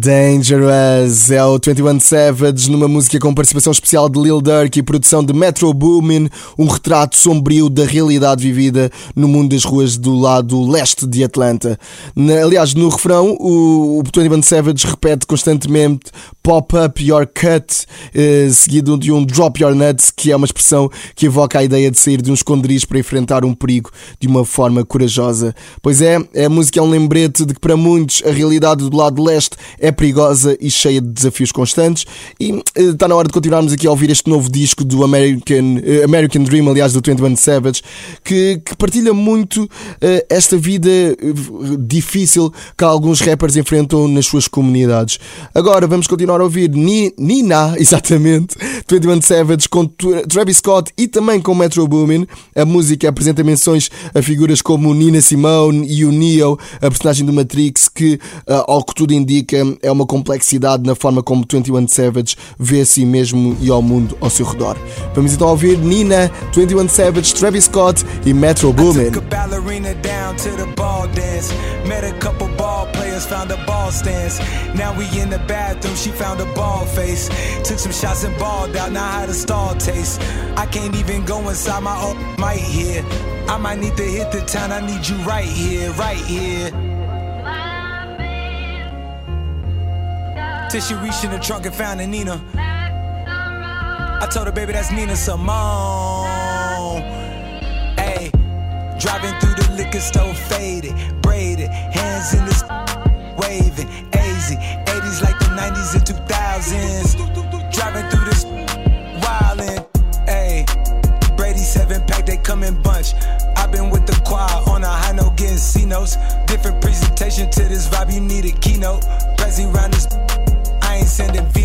Dangerous 0.04 1.32
é 1.32 1.42
o 1.46 1.54
21 1.58 1.98
Savage 1.98 2.70
numa 2.70 2.90
música 2.90 3.18
com 3.20 3.34
participação 3.34 3.72
especial 3.72 4.10
de 4.10 4.20
Lil 4.20 4.42
Durk 4.42 4.78
e 4.78 4.84
produção 4.84 5.24
de 5.24 5.32
Metro 5.32 5.74
Boomin, 5.74 6.28
um 6.60 6.68
retrato 6.68 7.16
sombrio 7.16 7.70
da 7.70 7.86
realidade 7.86 8.44
vivida 8.44 8.92
no 9.16 9.30
mundo 9.30 9.56
das 9.56 9.64
ruas 9.64 9.96
do 9.96 10.14
lado 10.14 10.70
leste 10.70 11.08
de 11.08 11.24
Atlanta. 11.24 11.80
Na- 12.14 12.44
aliás, 12.44 12.74
no 12.74 12.90
refrão, 12.90 13.38
o, 13.40 14.00
o 14.00 14.04
21 14.04 14.42
Savage 14.44 14.86
repete 14.86 15.26
constantemente 15.26 16.12
Pop 16.44 16.76
Up 16.76 17.02
Your 17.02 17.26
Cut, 17.26 17.86
uh, 18.14 18.52
seguido 18.52 18.98
de 18.98 19.10
um 19.10 19.24
Drop 19.24 19.62
Your 19.62 19.74
Nuts, 19.74 20.12
que 20.12 20.34
é 20.34 20.36
uma 20.36 20.46
expressão 20.46 20.90
que 21.16 21.28
evoca 21.28 21.60
a 21.60 21.64
ideia 21.64 21.90
de 21.90 21.98
sair 21.98 22.22
de 22.22 22.30
um 22.30 22.34
esconderijo 22.34 22.90
para 22.90 23.00
enfrentar 23.00 23.46
um 23.46 23.54
perigo 23.54 23.90
de 24.20 24.28
uma 24.28 24.44
forma 24.44 24.84
corajosa. 24.84 25.56
Pois 25.82 26.02
é, 26.02 26.18
a 26.46 26.50
música 26.50 26.78
é 26.78 26.84
um 26.84 26.90
lembrete 26.90 27.46
de 27.46 27.54
que 27.54 27.60
para 27.62 27.78
muitos 27.78 28.22
a 28.26 28.32
realidade 28.32 28.90
do 28.90 28.98
lado 28.98 29.24
leste 29.24 29.56
é 29.80 29.93
perigosa 29.94 30.58
e 30.60 30.70
cheia 30.70 31.00
de 31.00 31.08
desafios 31.08 31.52
constantes 31.52 32.06
e 32.40 32.62
está 32.76 33.08
na 33.08 33.16
hora 33.16 33.28
de 33.28 33.34
continuarmos 33.34 33.74
aqui 33.74 33.88
a 33.88 33.92
ouvir 33.92 34.10
este 34.10 34.30
novo 34.30 34.52
disco 34.52 34.84
do 34.84 35.04
American, 35.04 35.78
uh, 35.78 36.04
American 36.04 36.44
Dream, 36.44 36.70
aliás, 36.70 36.94
do 36.94 37.02
21 37.06 37.36
Savage, 37.36 37.82
que, 38.24 38.62
que 38.66 38.76
partilha 38.76 39.14
muito 39.14 39.70
esta 40.30 40.58
vida 40.58 40.90
difícil 41.80 42.52
que 42.78 42.84
alguns 42.84 43.22
rappers 43.22 43.56
enfrentam 43.56 44.08
nas 44.08 44.26
suas 44.26 44.48
comunidades. 44.48 45.20
Agora 45.54 45.88
vamos 45.88 46.08
continuar 46.08 46.42
a 46.42 46.44
ouvir 46.44 46.70
Nina, 46.70 47.76
exatamente, 47.80 48.56
21 48.90 49.22
Savage 49.22 49.70
com 49.70 49.86
Travis 49.86 50.58
Scott 50.58 50.92
e 50.98 51.08
também 51.08 51.42
com 51.42 51.54
Metro 51.56 51.88
Boomin. 51.88 52.26
A 52.56 52.66
música 52.66 53.10
apresenta 53.10 53.44
menções 53.44 53.90
a 54.14 54.22
figuras 54.22 54.62
como 54.62 54.94
Nina 54.94 55.22
Simone 55.22 55.88
e 55.88 56.06
o 56.06 56.12
Neo, 56.12 56.58
a 56.76 56.90
personagem 56.90 57.26
do 57.26 57.34
Matrix, 57.34 57.90
que, 57.90 58.20
ao 58.48 58.84
que 58.84 58.96
tudo 58.96 59.14
indica, 59.14 59.58
é 59.84 59.92
uma 59.92 60.06
complexidade 60.06 60.84
na 60.84 60.96
forma 60.96 61.22
como 61.22 61.46
21 61.48 61.88
Savage 61.88 62.36
vê 62.58 62.82
a 62.82 62.86
si 62.86 63.06
mesmo 63.06 63.56
e 63.62 63.70
ao 63.70 63.82
mundo 63.82 64.18
ao 64.20 64.30
seu 64.30 64.46
redor. 64.46 64.78
Vamos 65.14 65.34
então 65.34 65.50
ouvir 65.50 65.78
Nina, 65.78 66.32
21 66.56 66.90
Savage, 66.90 67.36
Travis 67.36 67.66
Scott 67.66 68.04
e 68.26 68.34
Metro 68.34 68.74
Boomin. 68.74 69.12
found 73.34 73.52
a 73.52 73.66
ball 73.66 73.92
stance. 73.92 74.40
Now 74.76 74.98
we 74.98 75.06
in 75.20 75.30
the 75.30 75.40
bathroom, 75.48 75.96
she 75.96 76.12
found 76.12 76.40
a 76.42 76.46
ball 76.54 76.86
face. 76.86 77.30
Took 77.64 77.80
some 77.80 77.92
shots 77.92 78.24
and 78.24 78.38
balled 78.38 78.76
out, 78.76 78.92
now 78.92 79.08
how 79.08 79.26
the 79.26 79.34
stall 79.34 79.74
taste. 79.76 80.22
I 80.58 80.66
can't 80.66 80.96
even 80.96 81.26
go 81.26 81.38
inside 81.50 81.82
my 81.84 81.98
own 82.04 82.18
might 82.38 82.60
here. 82.60 83.04
I 83.48 83.58
might 83.58 83.80
need 83.80 83.96
to 83.98 84.04
hit 84.04 84.32
the 84.32 84.42
town, 84.42 84.72
I 84.72 84.86
need 84.86 85.08
you 85.08 85.18
right 85.24 85.46
here, 85.46 85.92
right 85.92 86.18
here. 86.18 86.72
Till 90.74 90.82
she 90.82 90.96
reached 90.96 91.24
in 91.24 91.30
the 91.30 91.38
trunk 91.38 91.68
and 91.68 91.76
found 91.76 92.02
a 92.02 92.08
Nina. 92.08 92.44
I 92.56 94.28
told 94.34 94.48
her, 94.48 94.52
baby, 94.52 94.74
that's 94.74 94.90
Nina 94.92 95.16
Simone. 95.16 97.04
Hey, 97.96 98.32
driving 99.00 99.40
through 99.40 99.54
the 99.54 99.72
liquor 99.78 100.00
store, 100.00 100.34
faded, 100.34 100.96
braided, 101.22 101.70
hands 101.70 102.34
in 102.34 102.44
the 102.44 102.53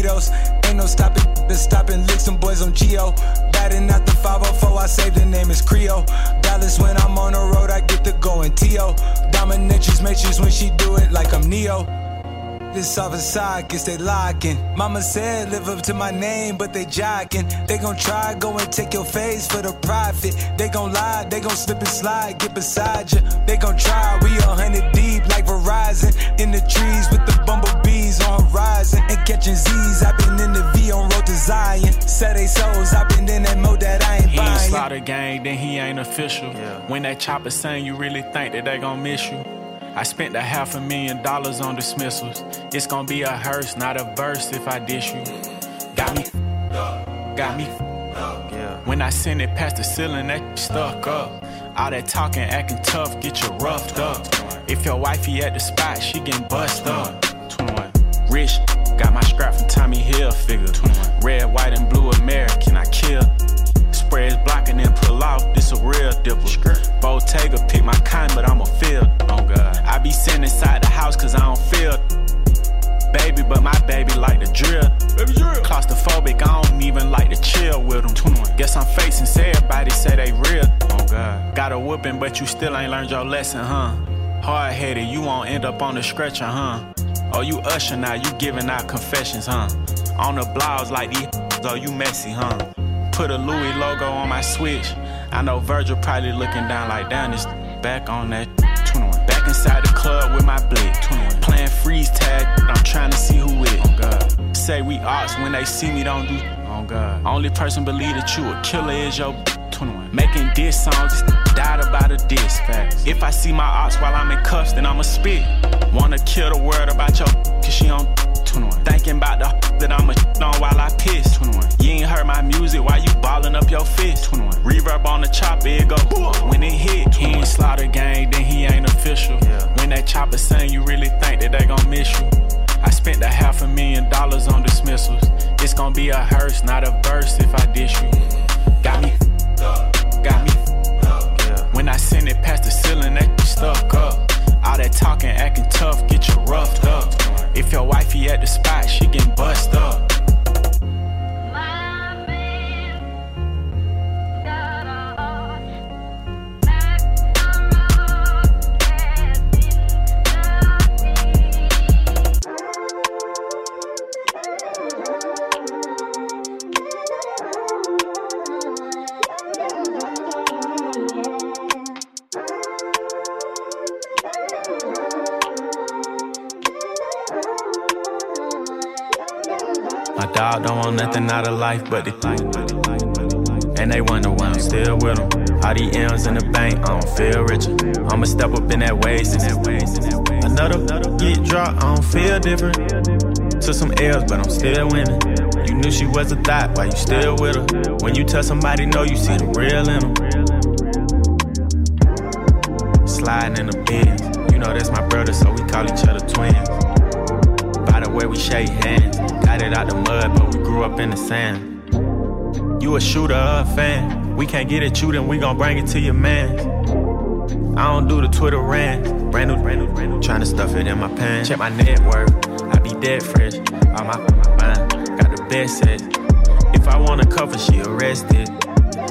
vetoes. 0.09 0.31
Ain't 0.65 0.77
no 0.77 0.87
stopping, 0.87 1.25
the 1.49 1.55
stopping 1.55 2.07
licks, 2.07 2.25
them 2.25 2.37
boys 2.37 2.63
on 2.63 2.73
Geo. 2.73 3.13
Batting 3.53 3.91
out 3.91 4.07
the 4.07 4.13
504, 4.13 4.79
I 4.79 4.87
saved 4.87 5.17
the 5.17 5.27
name 5.27 5.51
is 5.51 5.63
Creo. 5.63 6.07
Dallas, 6.43 6.79
when 6.79 6.97
I'm 6.97 7.19
on 7.19 7.33
the 7.33 7.39
road, 7.39 7.71
I 7.71 7.81
get 7.81 8.05
to 8.05 8.13
going 8.13 8.55
T.O. 8.55 8.95
Dominatrix 9.33 10.03
matrix 10.03 10.41
when 10.41 10.51
she 10.51 10.71
do 10.71 10.97
it 10.97 11.11
like 11.13 11.33
I'm 11.33 11.49
Neo. 11.49 11.98
This 12.73 12.99
other 12.99 13.19
side, 13.19 13.69
guess 13.69 13.85
they 13.85 13.97
locking. 13.97 14.59
Mama 14.77 15.01
said, 15.01 15.51
live 15.51 15.69
up 15.69 15.83
to 15.83 15.95
my 15.95 16.11
name, 16.11 16.57
but 16.57 16.73
they 16.73 16.85
jocking. 16.85 17.49
They 17.67 17.79
gon' 17.79 17.97
try, 17.97 18.35
go 18.35 18.57
and 18.57 18.71
take 18.71 18.93
your 18.93 19.05
face 19.05 19.47
for 19.47 19.63
the 19.63 19.73
profit. 19.73 20.37
They 20.57 20.69
gon' 20.69 20.93
lie, 20.93 21.27
they 21.29 21.41
gon' 21.41 21.57
slip 21.57 21.79
and 21.79 21.89
slide, 21.89 22.39
get 22.39 22.55
beside 22.55 23.13
ya. 23.13 23.21
They 23.47 23.57
gon' 23.57 23.77
try, 23.77 24.19
we 24.23 24.37
a 24.39 24.43
hundred 24.43 24.93
deep 24.93 25.27
like 25.29 25.47
Verizon. 25.47 26.13
In 26.39 26.51
the 26.51 26.61
trees 26.61 27.09
with 27.11 27.25
the 27.27 27.43
bumblebees 27.47 28.23
on 28.25 28.45
horizon. 28.47 29.03
And 29.09 29.27
catching 29.27 29.57
Z's, 29.57 30.03
i 30.03 30.15
been 30.19 30.39
in 30.39 30.53
the 30.53 30.71
V 30.75 30.93
on 30.93 31.09
road 31.09 31.27
to 31.27 31.33
Zion. 31.33 31.93
Set 32.03 32.37
they 32.37 32.47
souls, 32.47 32.93
i 32.93 33.03
been 33.09 33.29
in 33.29 33.43
that 33.45 33.59
mode 33.59 33.81
that 33.81 34.05
I 34.05 34.19
ain't 34.19 34.31
he 34.31 34.37
buying. 34.37 34.51
He 34.51 34.55
ain't 34.55 34.71
slaughter 34.71 35.01
gang, 35.01 35.43
then 35.43 35.57
he 35.57 35.79
ain't 35.79 35.99
official. 35.99 36.53
Yeah. 36.53 36.87
When 36.87 37.03
that 37.03 37.19
chopper 37.19 37.51
sing, 37.51 37.85
you 37.87 37.97
really 37.97 38.23
think 38.23 38.53
that 38.53 38.65
they 38.67 38.79
gon' 38.79 39.03
miss 39.03 39.31
you. 39.31 39.58
I 39.99 40.05
spent 40.05 40.37
a 40.37 40.41
half 40.41 40.77
a 40.77 40.81
million 40.81 41.21
dollars 41.25 41.61
on 41.61 41.75
dismissals. 41.75 42.45
It's 42.73 42.87
gonna 42.87 43.09
be 43.09 43.23
a 43.23 43.37
hearse, 43.37 43.77
not 43.77 43.97
a 43.97 44.05
verse 44.15 44.53
if 44.53 44.69
I 44.69 44.79
dish 44.79 45.13
you. 45.13 45.25
Got 45.97 46.15
me, 46.15 46.25
got 47.37 47.59
me. 47.59 47.65
Yeah. 47.65 48.79
When 48.85 49.03
I 49.03 49.11
send 49.11 49.43
it 49.43 49.57
past 49.57 49.75
the 49.75 49.83
ceiling, 49.83 50.29
that 50.29 50.57
stuck 50.57 51.09
up. 51.09 51.45
All 51.77 51.91
that 51.91 52.07
talking, 52.07 52.43
acting 52.43 52.79
tough, 52.85 53.21
get 53.21 53.43
you 53.43 53.49
roughed 53.57 53.99
up. 53.99 54.25
If 54.69 54.85
your 54.85 54.95
wifey 55.01 55.43
at 55.43 55.55
the 55.55 55.59
spot, 55.59 56.01
she 56.01 56.21
getting 56.21 56.47
bust 56.47 56.87
up. 56.87 57.21
21. 57.49 57.91
Rich, 58.31 58.53
got 58.99 59.13
my 59.13 59.23
scrap 59.23 59.57
from 59.57 59.67
Tommy 59.67 60.01
Hilfiger. 60.01 60.73
21. 60.73 61.21
Red, 61.23 61.53
white, 61.53 61.77
and 61.77 61.91
blue 61.91 62.09
American, 62.11 62.77
I 62.77 62.85
kill. 62.85 63.23
Spreads 63.91 64.37
blocking 64.45 64.79
and 64.79 64.95
pull 64.95 65.25
off, 65.25 65.43
this 65.57 65.73
a 65.73 65.77
real 65.85 66.13
dipper. 66.23 66.79
Bottega 67.01 67.59
pick 67.69 67.83
my 67.83 67.99
kind, 68.05 68.31
but 68.37 68.49
I'm 68.49 68.61
a 68.61 68.67
field. 68.67 69.18
I 69.89 69.99
be 69.99 70.11
sitting 70.11 70.43
inside 70.43 70.83
the 70.83 70.89
house 70.89 71.17
cause 71.17 71.35
I 71.35 71.41
don't 71.41 71.59
feel 71.59 71.97
baby, 73.13 73.43
but 73.43 73.63
my 73.63 73.79
baby 73.87 74.15
like 74.15 74.41
the 74.41 74.53
drill. 74.53 74.89
Baby 75.17 75.33
drill. 75.33 75.65
Claustrophobic, 75.65 76.47
I 76.47 76.63
don't 76.63 76.83
even 76.83 77.11
like 77.11 77.31
to 77.31 77.41
chill 77.41 77.83
with 77.83 78.03
them. 78.03 78.15
21. 78.15 78.57
Guess 78.57 78.77
I'm 78.77 78.87
facing, 78.97 79.27
say 79.27 79.51
everybody 79.51 79.91
say 79.91 80.17
they 80.17 80.33
real. 80.33 80.65
Oh 80.91 81.07
God. 81.11 81.55
Got 81.55 81.73
a 81.73 81.79
whooping, 81.79 82.19
but 82.19 82.39
you 82.39 82.47
still 82.47 82.77
ain't 82.77 82.91
learned 82.91 83.11
your 83.11 83.25
lesson, 83.25 83.65
huh? 83.65 83.97
Hard 84.43 84.73
headed, 84.73 85.09
you 85.09 85.21
won't 85.21 85.49
end 85.49 85.65
up 85.65 85.83
on 85.83 85.95
the 85.95 86.03
stretcher, 86.03 86.45
huh? 86.47 86.85
Oh, 87.33 87.41
you 87.41 87.59
usher 87.61 87.97
now, 87.97 88.15
you 88.15 88.31
giving 88.39 88.69
out 88.71 88.89
confessions, 88.89 89.47
huh? 89.47 89.69
On 90.19 90.37
the 90.37 90.51
blouse 90.55 90.91
like 90.91 91.13
these, 91.13 91.29
oh, 91.65 91.75
you 91.75 91.93
messy, 91.93 92.31
huh? 92.31 92.57
Put 93.13 93.31
a 93.31 93.37
Louis 93.37 93.75
logo 93.75 94.07
on 94.07 94.29
my 94.29 94.41
switch. 94.41 94.93
I 95.33 95.43
know 95.43 95.59
Virgil 95.59 95.97
probably 95.97 96.33
looking 96.33 96.69
down 96.69 96.89
like, 96.89 97.11
down 97.11 97.33
this 97.33 97.47
back 97.83 98.09
on 98.09 98.31
that 98.31 98.49
21. 98.87 99.08
Inside 99.49 99.83
the 99.83 99.95
club 99.95 100.35
with 100.35 100.45
my 100.45 100.61
blick, 100.69 100.93
21. 101.01 101.41
Playing 101.41 101.69
freeze 101.69 102.11
tag, 102.11 102.47
I'm 102.69 102.85
trying 102.85 103.11
to 103.11 103.17
see 103.17 103.39
who 103.39 103.65
it. 103.65 103.81
Oh 103.83 103.97
God. 103.99 104.55
Say 104.55 104.83
we 104.83 104.99
ops 104.99 105.35
when 105.39 105.53
they 105.53 105.65
see 105.65 105.91
me, 105.91 106.05
don't 106.05 106.29
do. 106.29 106.39
Oh 106.67 106.85
God. 106.87 107.25
Only 107.25 107.49
person 107.49 107.83
believe 107.83 108.15
that 108.15 108.37
you 108.37 108.45
a 108.45 108.61
killer 108.63 108.93
is 108.93 109.17
your 109.17 109.33
21. 109.71 110.15
Making 110.15 110.51
diss 110.55 110.85
songs, 110.85 111.23
died 111.55 111.81
about 111.81 112.13
a 112.13 112.19
diss. 112.29 112.59
Facts. 112.61 113.07
If 113.07 113.23
I 113.23 113.31
see 113.31 113.51
my 113.51 113.65
ops 113.65 113.97
while 113.97 114.15
I'm 114.15 114.31
in 114.31 114.45
cuffs, 114.45 114.75
then 114.75 114.85
I'ma 114.85 115.01
spit. 115.01 115.43
Wanna 115.95 116.19
kill 116.19 116.51
the 116.51 116.59
world 116.59 116.91
about 116.91 117.19
your, 117.19 117.29
cause 117.29 117.73
she 117.73 117.89
on 117.89 118.05
21. 118.59 118.85
Thinking 118.85 119.17
about 119.17 119.39
the 119.39 119.79
that 119.79 119.93
I'ma 119.93 120.13
on 120.45 120.61
while 120.61 120.79
I 120.79 120.91
piss. 120.99 121.37
21. 121.37 121.65
You 121.81 121.91
ain't 121.91 122.07
heard 122.07 122.27
my 122.27 122.43
music 122.43 122.83
while 122.83 123.01
you 123.01 123.13
ballin' 123.21 123.55
up 123.55 123.71
your 123.71 123.85
fist. 123.85 124.25
21. 124.25 124.53
Reverb 124.65 125.05
on 125.07 125.21
the 125.21 125.29
chopper, 125.29 125.69
it 125.69 125.89
go. 125.89 125.97
When 126.49 126.63
it 126.63 126.73
hit, 126.73 127.15
he 127.15 127.27
ain't 127.27 127.47
slaughter 127.47 127.87
gang, 127.87 128.31
then 128.31 128.45
he 128.45 128.65
ain't 128.65 128.87
official. 128.87 129.39
Yeah. 129.43 129.75
When 129.77 129.91
that 129.91 130.07
chopper 130.07 130.39
sing, 130.39 130.73
you 130.73 130.83
really 130.85 131.09
think 131.21 131.41
that 131.41 131.53
they 131.53 131.67
gon' 131.67 131.89
miss 131.89 132.11
you. 132.19 132.29
I 132.81 132.91
spent 132.91 133.23
a 133.23 133.29
half 133.29 133.63
a 133.63 133.67
million 133.67 134.09
dollars 134.09 134.49
on 134.49 134.63
dismissals. 134.63 135.23
It's 135.61 135.75
gonna 135.75 135.95
be 135.95 136.11
a 136.11 136.23
hearse, 136.25 136.63
not 136.63 136.87
a 136.87 137.01
verse 137.05 137.39
if 137.39 137.55
I 137.55 137.67
dish 137.67 138.01
you. 138.03 138.11
Got 138.83 139.03
me, 139.03 139.13
at 148.29 148.41
the 148.41 148.47
spot, 148.47 148.89
she 148.89 149.07
getting 149.07 149.35
bust 149.35 149.75
up. 149.75 149.88
Out 181.39 181.47
of 181.47 181.59
life 181.59 181.89
but 181.89 182.05
the 182.05 182.13
And 183.79 183.93
they 183.93 184.01
wonder 184.01 184.31
why 184.31 184.47
I'm 184.47 184.59
still 184.59 184.99
with 184.99 185.19
them. 185.19 185.29
All 185.63 185.75
these 185.75 185.95
M's 185.95 186.27
in 186.27 186.35
the 186.35 186.45
bank, 186.51 186.81
I 186.81 186.99
don't 186.99 187.09
feel 187.17 187.43
richer. 187.47 187.75
I'ma 188.11 188.25
step 188.25 188.51
up 188.55 188.69
in 188.73 188.81
that 188.81 188.99
waist. 188.99 189.39
Another 190.43 190.79
get 191.19 191.45
dropped, 191.45 191.79
I 191.79 191.95
don't 191.95 192.05
feel 192.05 192.41
different. 192.41 192.75
Took 193.63 193.75
some 193.75 193.93
L's, 193.99 194.25
but 194.25 194.41
I'm 194.41 194.51
still 194.51 194.89
winning. 194.89 195.21
You 195.69 195.75
knew 195.75 195.93
she 195.93 196.07
was 196.07 196.33
a 196.33 196.37
thought, 196.43 196.77
why 196.77 196.87
you 196.87 196.99
still 197.07 197.37
with 197.39 197.55
her? 197.55 197.95
When 198.03 198.17
you 198.17 198.25
tell 198.25 198.43
somebody 198.43 198.87
no, 198.87 199.05
you 199.05 199.17
see 199.17 199.37
the 199.37 199.47
real 199.55 199.87
in 199.95 200.01
them. 200.03 200.15
Sliding 203.07 203.59
in 203.61 203.67
the 203.71 203.79
bins. 203.87 204.23
You 204.53 204.59
know 204.59 204.75
that's 204.75 204.91
my 204.91 205.07
brother, 205.07 205.33
so 205.33 205.53
we 205.53 205.63
call 205.71 205.85
each 205.85 206.03
other 206.03 206.27
twins. 206.27 206.78
Way 208.19 208.27
we 208.27 208.37
shake 208.37 208.69
hands. 208.69 209.17
Got 209.47 209.63
it 209.63 209.73
out 209.73 209.89
the 209.89 209.95
mud, 209.95 210.37
but 210.37 210.53
we 210.53 210.61
grew 210.65 210.83
up 210.83 210.99
in 210.99 211.11
the 211.11 211.17
sand. 211.17 212.83
You 212.83 212.97
a 212.97 213.01
shooter 213.01 213.33
a 213.33 213.65
fan? 213.77 214.35
We 214.35 214.45
can't 214.45 214.69
get 214.69 214.83
at 214.83 215.01
you, 215.01 215.13
then 215.13 215.29
we 215.29 215.39
gon' 215.39 215.57
bring 215.57 215.79
it 215.79 215.87
to 215.91 216.01
your 216.01 216.15
man. 216.15 216.59
I 217.79 217.87
don't 217.93 218.09
do 218.09 218.21
the 218.21 218.27
Twitter 218.27 218.59
rant. 218.59 219.31
Brand 219.31 219.51
new, 219.51 219.63
brand 219.63 219.79
new, 219.79 219.95
brand 219.95 220.11
new. 220.11 220.21
Trying 220.21 220.41
to 220.41 220.47
stuff 220.47 220.75
it 220.75 220.89
in 220.89 220.99
my 220.99 221.07
pants. 221.15 221.49
Check 221.49 221.59
my 221.59 221.69
net 221.69 222.01
worth. 222.07 222.35
I 222.75 222.81
be 222.81 222.91
dead 222.91 223.23
fresh. 223.23 223.55
All 223.55 224.05
my, 224.05 224.17
my 224.17 224.57
mind. 224.57 224.91
Got 225.17 225.37
the 225.37 225.47
best 225.49 225.79
set. 225.79 226.03
If 226.75 226.89
I 226.89 226.99
want 226.99 227.23
to 227.23 227.29
cover, 227.29 227.57
she 227.57 227.83
arrested. 227.83 228.49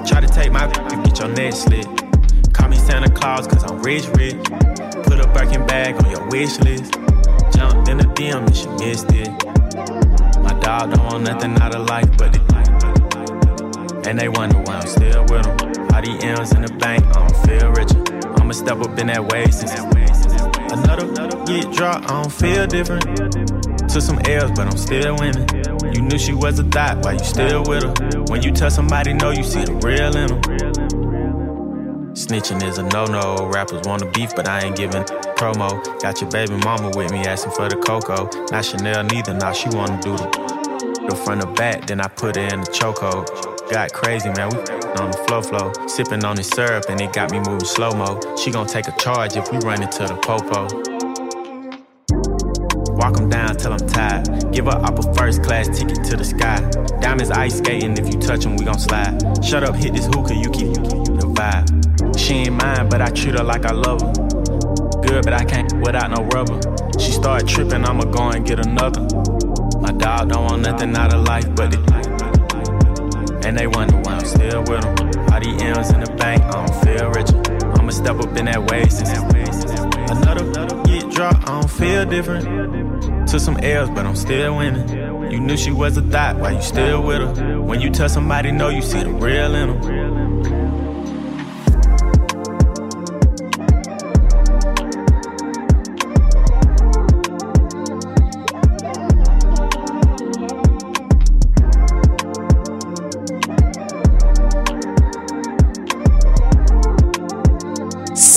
Try 0.06 0.20
to 0.20 0.28
take 0.28 0.52
my, 0.52 0.66
you 0.92 1.04
get 1.04 1.18
your 1.18 1.30
neck 1.30 1.54
slit. 1.54 1.88
Call 2.52 2.68
me 2.68 2.76
Santa 2.76 3.10
Claus, 3.10 3.48
cause 3.48 3.64
I'm 3.64 3.82
rich, 3.82 4.06
rich. 4.18 4.36
Put 5.04 5.22
a 5.22 5.32
Birkin 5.34 5.66
bag 5.66 5.96
on 6.04 6.12
your 6.12 6.28
wish 6.28 6.60
list. 6.60 7.07
Jumped 7.88 7.90
in 7.90 7.98
the 7.98 8.14
DM 8.16 8.46
and 8.46 8.56
she 8.56 8.68
missed 8.86 9.12
it. 9.12 9.30
My 10.42 10.54
dog 10.60 10.94
don't 10.94 11.06
want 11.06 11.24
nothing 11.24 11.58
out 11.62 11.74
of 11.74 11.88
life 11.88 12.10
but 12.18 12.36
it. 12.36 12.42
And 14.08 14.20
they 14.20 14.28
wonder 14.28 14.60
why 14.60 14.76
I'm 14.76 14.88
still 14.88 15.22
with 15.24 15.44
them. 15.44 15.58
All 15.94 16.02
the 16.02 16.20
M's 16.22 16.52
in 16.52 16.64
the 16.64 16.74
bank, 16.80 17.06
I 17.06 17.28
don't 17.28 17.38
feel 17.46 17.70
richer. 17.72 18.42
I'ma 18.42 18.52
step 18.52 18.80
up 18.80 18.98
in 19.00 19.08
that 19.08 19.32
way 19.32 19.46
since 19.52 19.72
another 20.72 21.08
get 21.46 21.72
dropped, 21.74 22.12
I 22.12 22.22
don't 22.22 22.32
feel 22.32 22.68
different. 22.68 23.04
Took 23.90 24.02
some 24.02 24.20
L's, 24.26 24.52
but 24.52 24.68
I'm 24.68 24.78
still 24.78 25.16
winning. 25.16 25.48
You 25.96 26.02
knew 26.02 26.20
she 26.20 26.34
was 26.34 26.60
a 26.60 26.64
thought, 26.64 27.06
why 27.06 27.14
you 27.14 27.24
still 27.24 27.64
with 27.64 27.84
her? 27.84 28.22
When 28.28 28.44
you 28.44 28.52
tell 28.52 28.70
somebody 28.70 29.14
no, 29.14 29.32
you 29.32 29.44
see 29.44 29.64
the 29.64 29.74
real 29.76 30.16
in 30.16 30.28
them. 30.28 30.42
Snitching 32.14 32.64
is 32.68 32.80
a 32.80 32.84
no-no. 32.84 33.48
Rappers 33.48 33.88
want 33.88 34.02
to 34.02 34.12
beef, 34.12 34.36
but 34.36 34.48
I 34.48 34.66
ain't 34.66 34.76
giving 34.76 35.06
promo. 35.38 35.70
Got 36.02 36.22
your 36.22 36.30
baby 36.32 36.56
mama 36.66 36.92
with 36.96 37.12
me 37.12 37.20
asking 37.20 37.54
for 37.54 37.70
the 37.70 37.78
cocoa. 37.78 38.30
Not 38.52 38.66
Chanel 38.66 39.04
neither, 39.04 39.34
now 39.34 39.54
she 39.54 39.70
wanna 39.70 40.02
do 40.02 40.18
the, 40.18 40.28
the 41.10 41.16
front 41.16 41.44
or 41.44 41.54
back, 41.54 41.88
then 41.88 42.02
I 42.02 42.08
put 42.08 42.36
her 42.36 42.42
in 42.42 42.62
the 42.62 42.72
chokehold. 42.72 43.30
Got 43.72 43.94
crazy, 43.94 44.30
man. 44.30 44.50
We 44.50 44.58
on 45.00 45.12
the 45.12 45.24
flow 45.28 45.42
flow, 45.42 45.72
sipping 45.88 46.26
on 46.26 46.36
this 46.38 46.50
syrup, 46.50 46.86
and 46.90 47.00
it 47.00 47.14
got 47.14 47.32
me 47.32 47.40
moving 47.40 47.66
slow 47.66 47.92
mo. 47.92 48.20
She 48.38 48.52
gon' 48.52 48.68
take 48.68 48.88
a 48.88 48.98
charge 48.98 49.36
if 49.36 49.52
we 49.52 49.60
run 49.60 49.82
into 49.84 50.08
the 50.08 50.16
popo. 50.18 50.68
Walk 52.96 53.18
'em 53.20 53.30
down 53.30 53.56
till 53.58 53.74
I'm 53.74 53.88
tired. 53.88 54.52
Give 54.52 54.66
her 54.66 54.80
up 54.84 54.98
a 55.00 55.14
first 55.16 55.44
class 55.44 55.68
ticket 55.78 56.04
to 56.06 56.18
the 56.18 56.26
sky. 56.26 56.60
Diamonds 57.02 57.32
ice 57.32 57.58
skating, 57.58 57.98
if 57.98 58.08
you 58.12 58.20
touch 58.20 58.46
'em, 58.46 58.58
we 58.58 58.66
gon' 58.66 58.80
slide. 58.80 59.16
Shut 59.44 59.64
up, 59.64 59.76
hit 59.76 59.94
this 59.94 60.08
hookah, 60.08 60.36
you 60.36 60.50
keep, 60.50 60.68
you 60.78 60.84
keep 60.92 61.06
the 61.22 61.28
vibe. 61.38 62.18
She 62.18 62.34
ain't 62.46 62.56
mine, 62.56 62.90
but 62.90 63.02
I 63.02 63.10
treat 63.10 63.36
her 63.36 63.44
like 63.44 63.66
I 63.66 63.74
love 63.74 64.02
her. 64.02 64.37
Good, 65.08 65.24
but 65.24 65.34
I 65.34 65.46
can't 65.46 65.72
without 65.80 66.12
no 66.12 66.24
rubber. 66.26 66.60
She 67.00 67.12
start 67.12 67.48
tripping, 67.48 67.86
I'ma 67.86 68.04
go 68.06 68.30
and 68.30 68.46
get 68.46 68.60
another. 68.60 69.02
My 69.80 69.92
dog 69.94 70.30
don't 70.30 70.46
want 70.46 70.62
nothing 70.64 70.96
out 70.98 71.14
of 71.14 71.26
life 71.26 71.48
but 71.56 71.74
it. 71.74 73.46
And 73.46 73.58
they 73.58 73.68
wonder 73.68 73.98
why 73.98 74.16
I'm 74.16 74.26
still 74.26 74.60
with 74.62 74.82
them. 74.82 74.98
All 75.32 75.40
the 75.40 75.58
M's 75.64 75.92
in 75.92 76.02
the 76.02 76.14
bank, 76.18 76.44
I 76.44 76.52
don't 76.52 76.76
feel 76.84 77.10
richer. 77.12 77.80
I'ma 77.80 77.92
step 77.92 78.20
up 78.20 78.36
in 78.38 78.46
that 78.46 78.92
since 78.92 79.10
another 80.12 80.84
get 80.84 81.10
dropped, 81.10 81.48
I 81.48 81.62
don't 81.62 81.72
feel 81.72 82.06
different. 82.06 83.28
Took 83.28 83.40
some 83.40 83.58
L's, 83.58 83.90
but 83.90 84.06
I'm 84.06 84.16
still 84.16 84.58
winning. 84.58 85.32
You 85.32 85.40
knew 85.40 85.58
she 85.58 85.72
was 85.72 85.98
a 85.98 86.02
thought, 86.02 86.38
why 86.38 86.52
you 86.52 86.62
still 86.62 87.04
with 87.04 87.38
her? 87.38 87.62
When 87.62 87.80
you 87.82 87.90
tell 87.90 88.10
somebody 88.10 88.52
no, 88.52 88.70
you 88.70 88.82
see 88.82 89.04
the 89.04 89.10
real 89.10 89.56
in 89.56 89.82
them. 89.82 90.07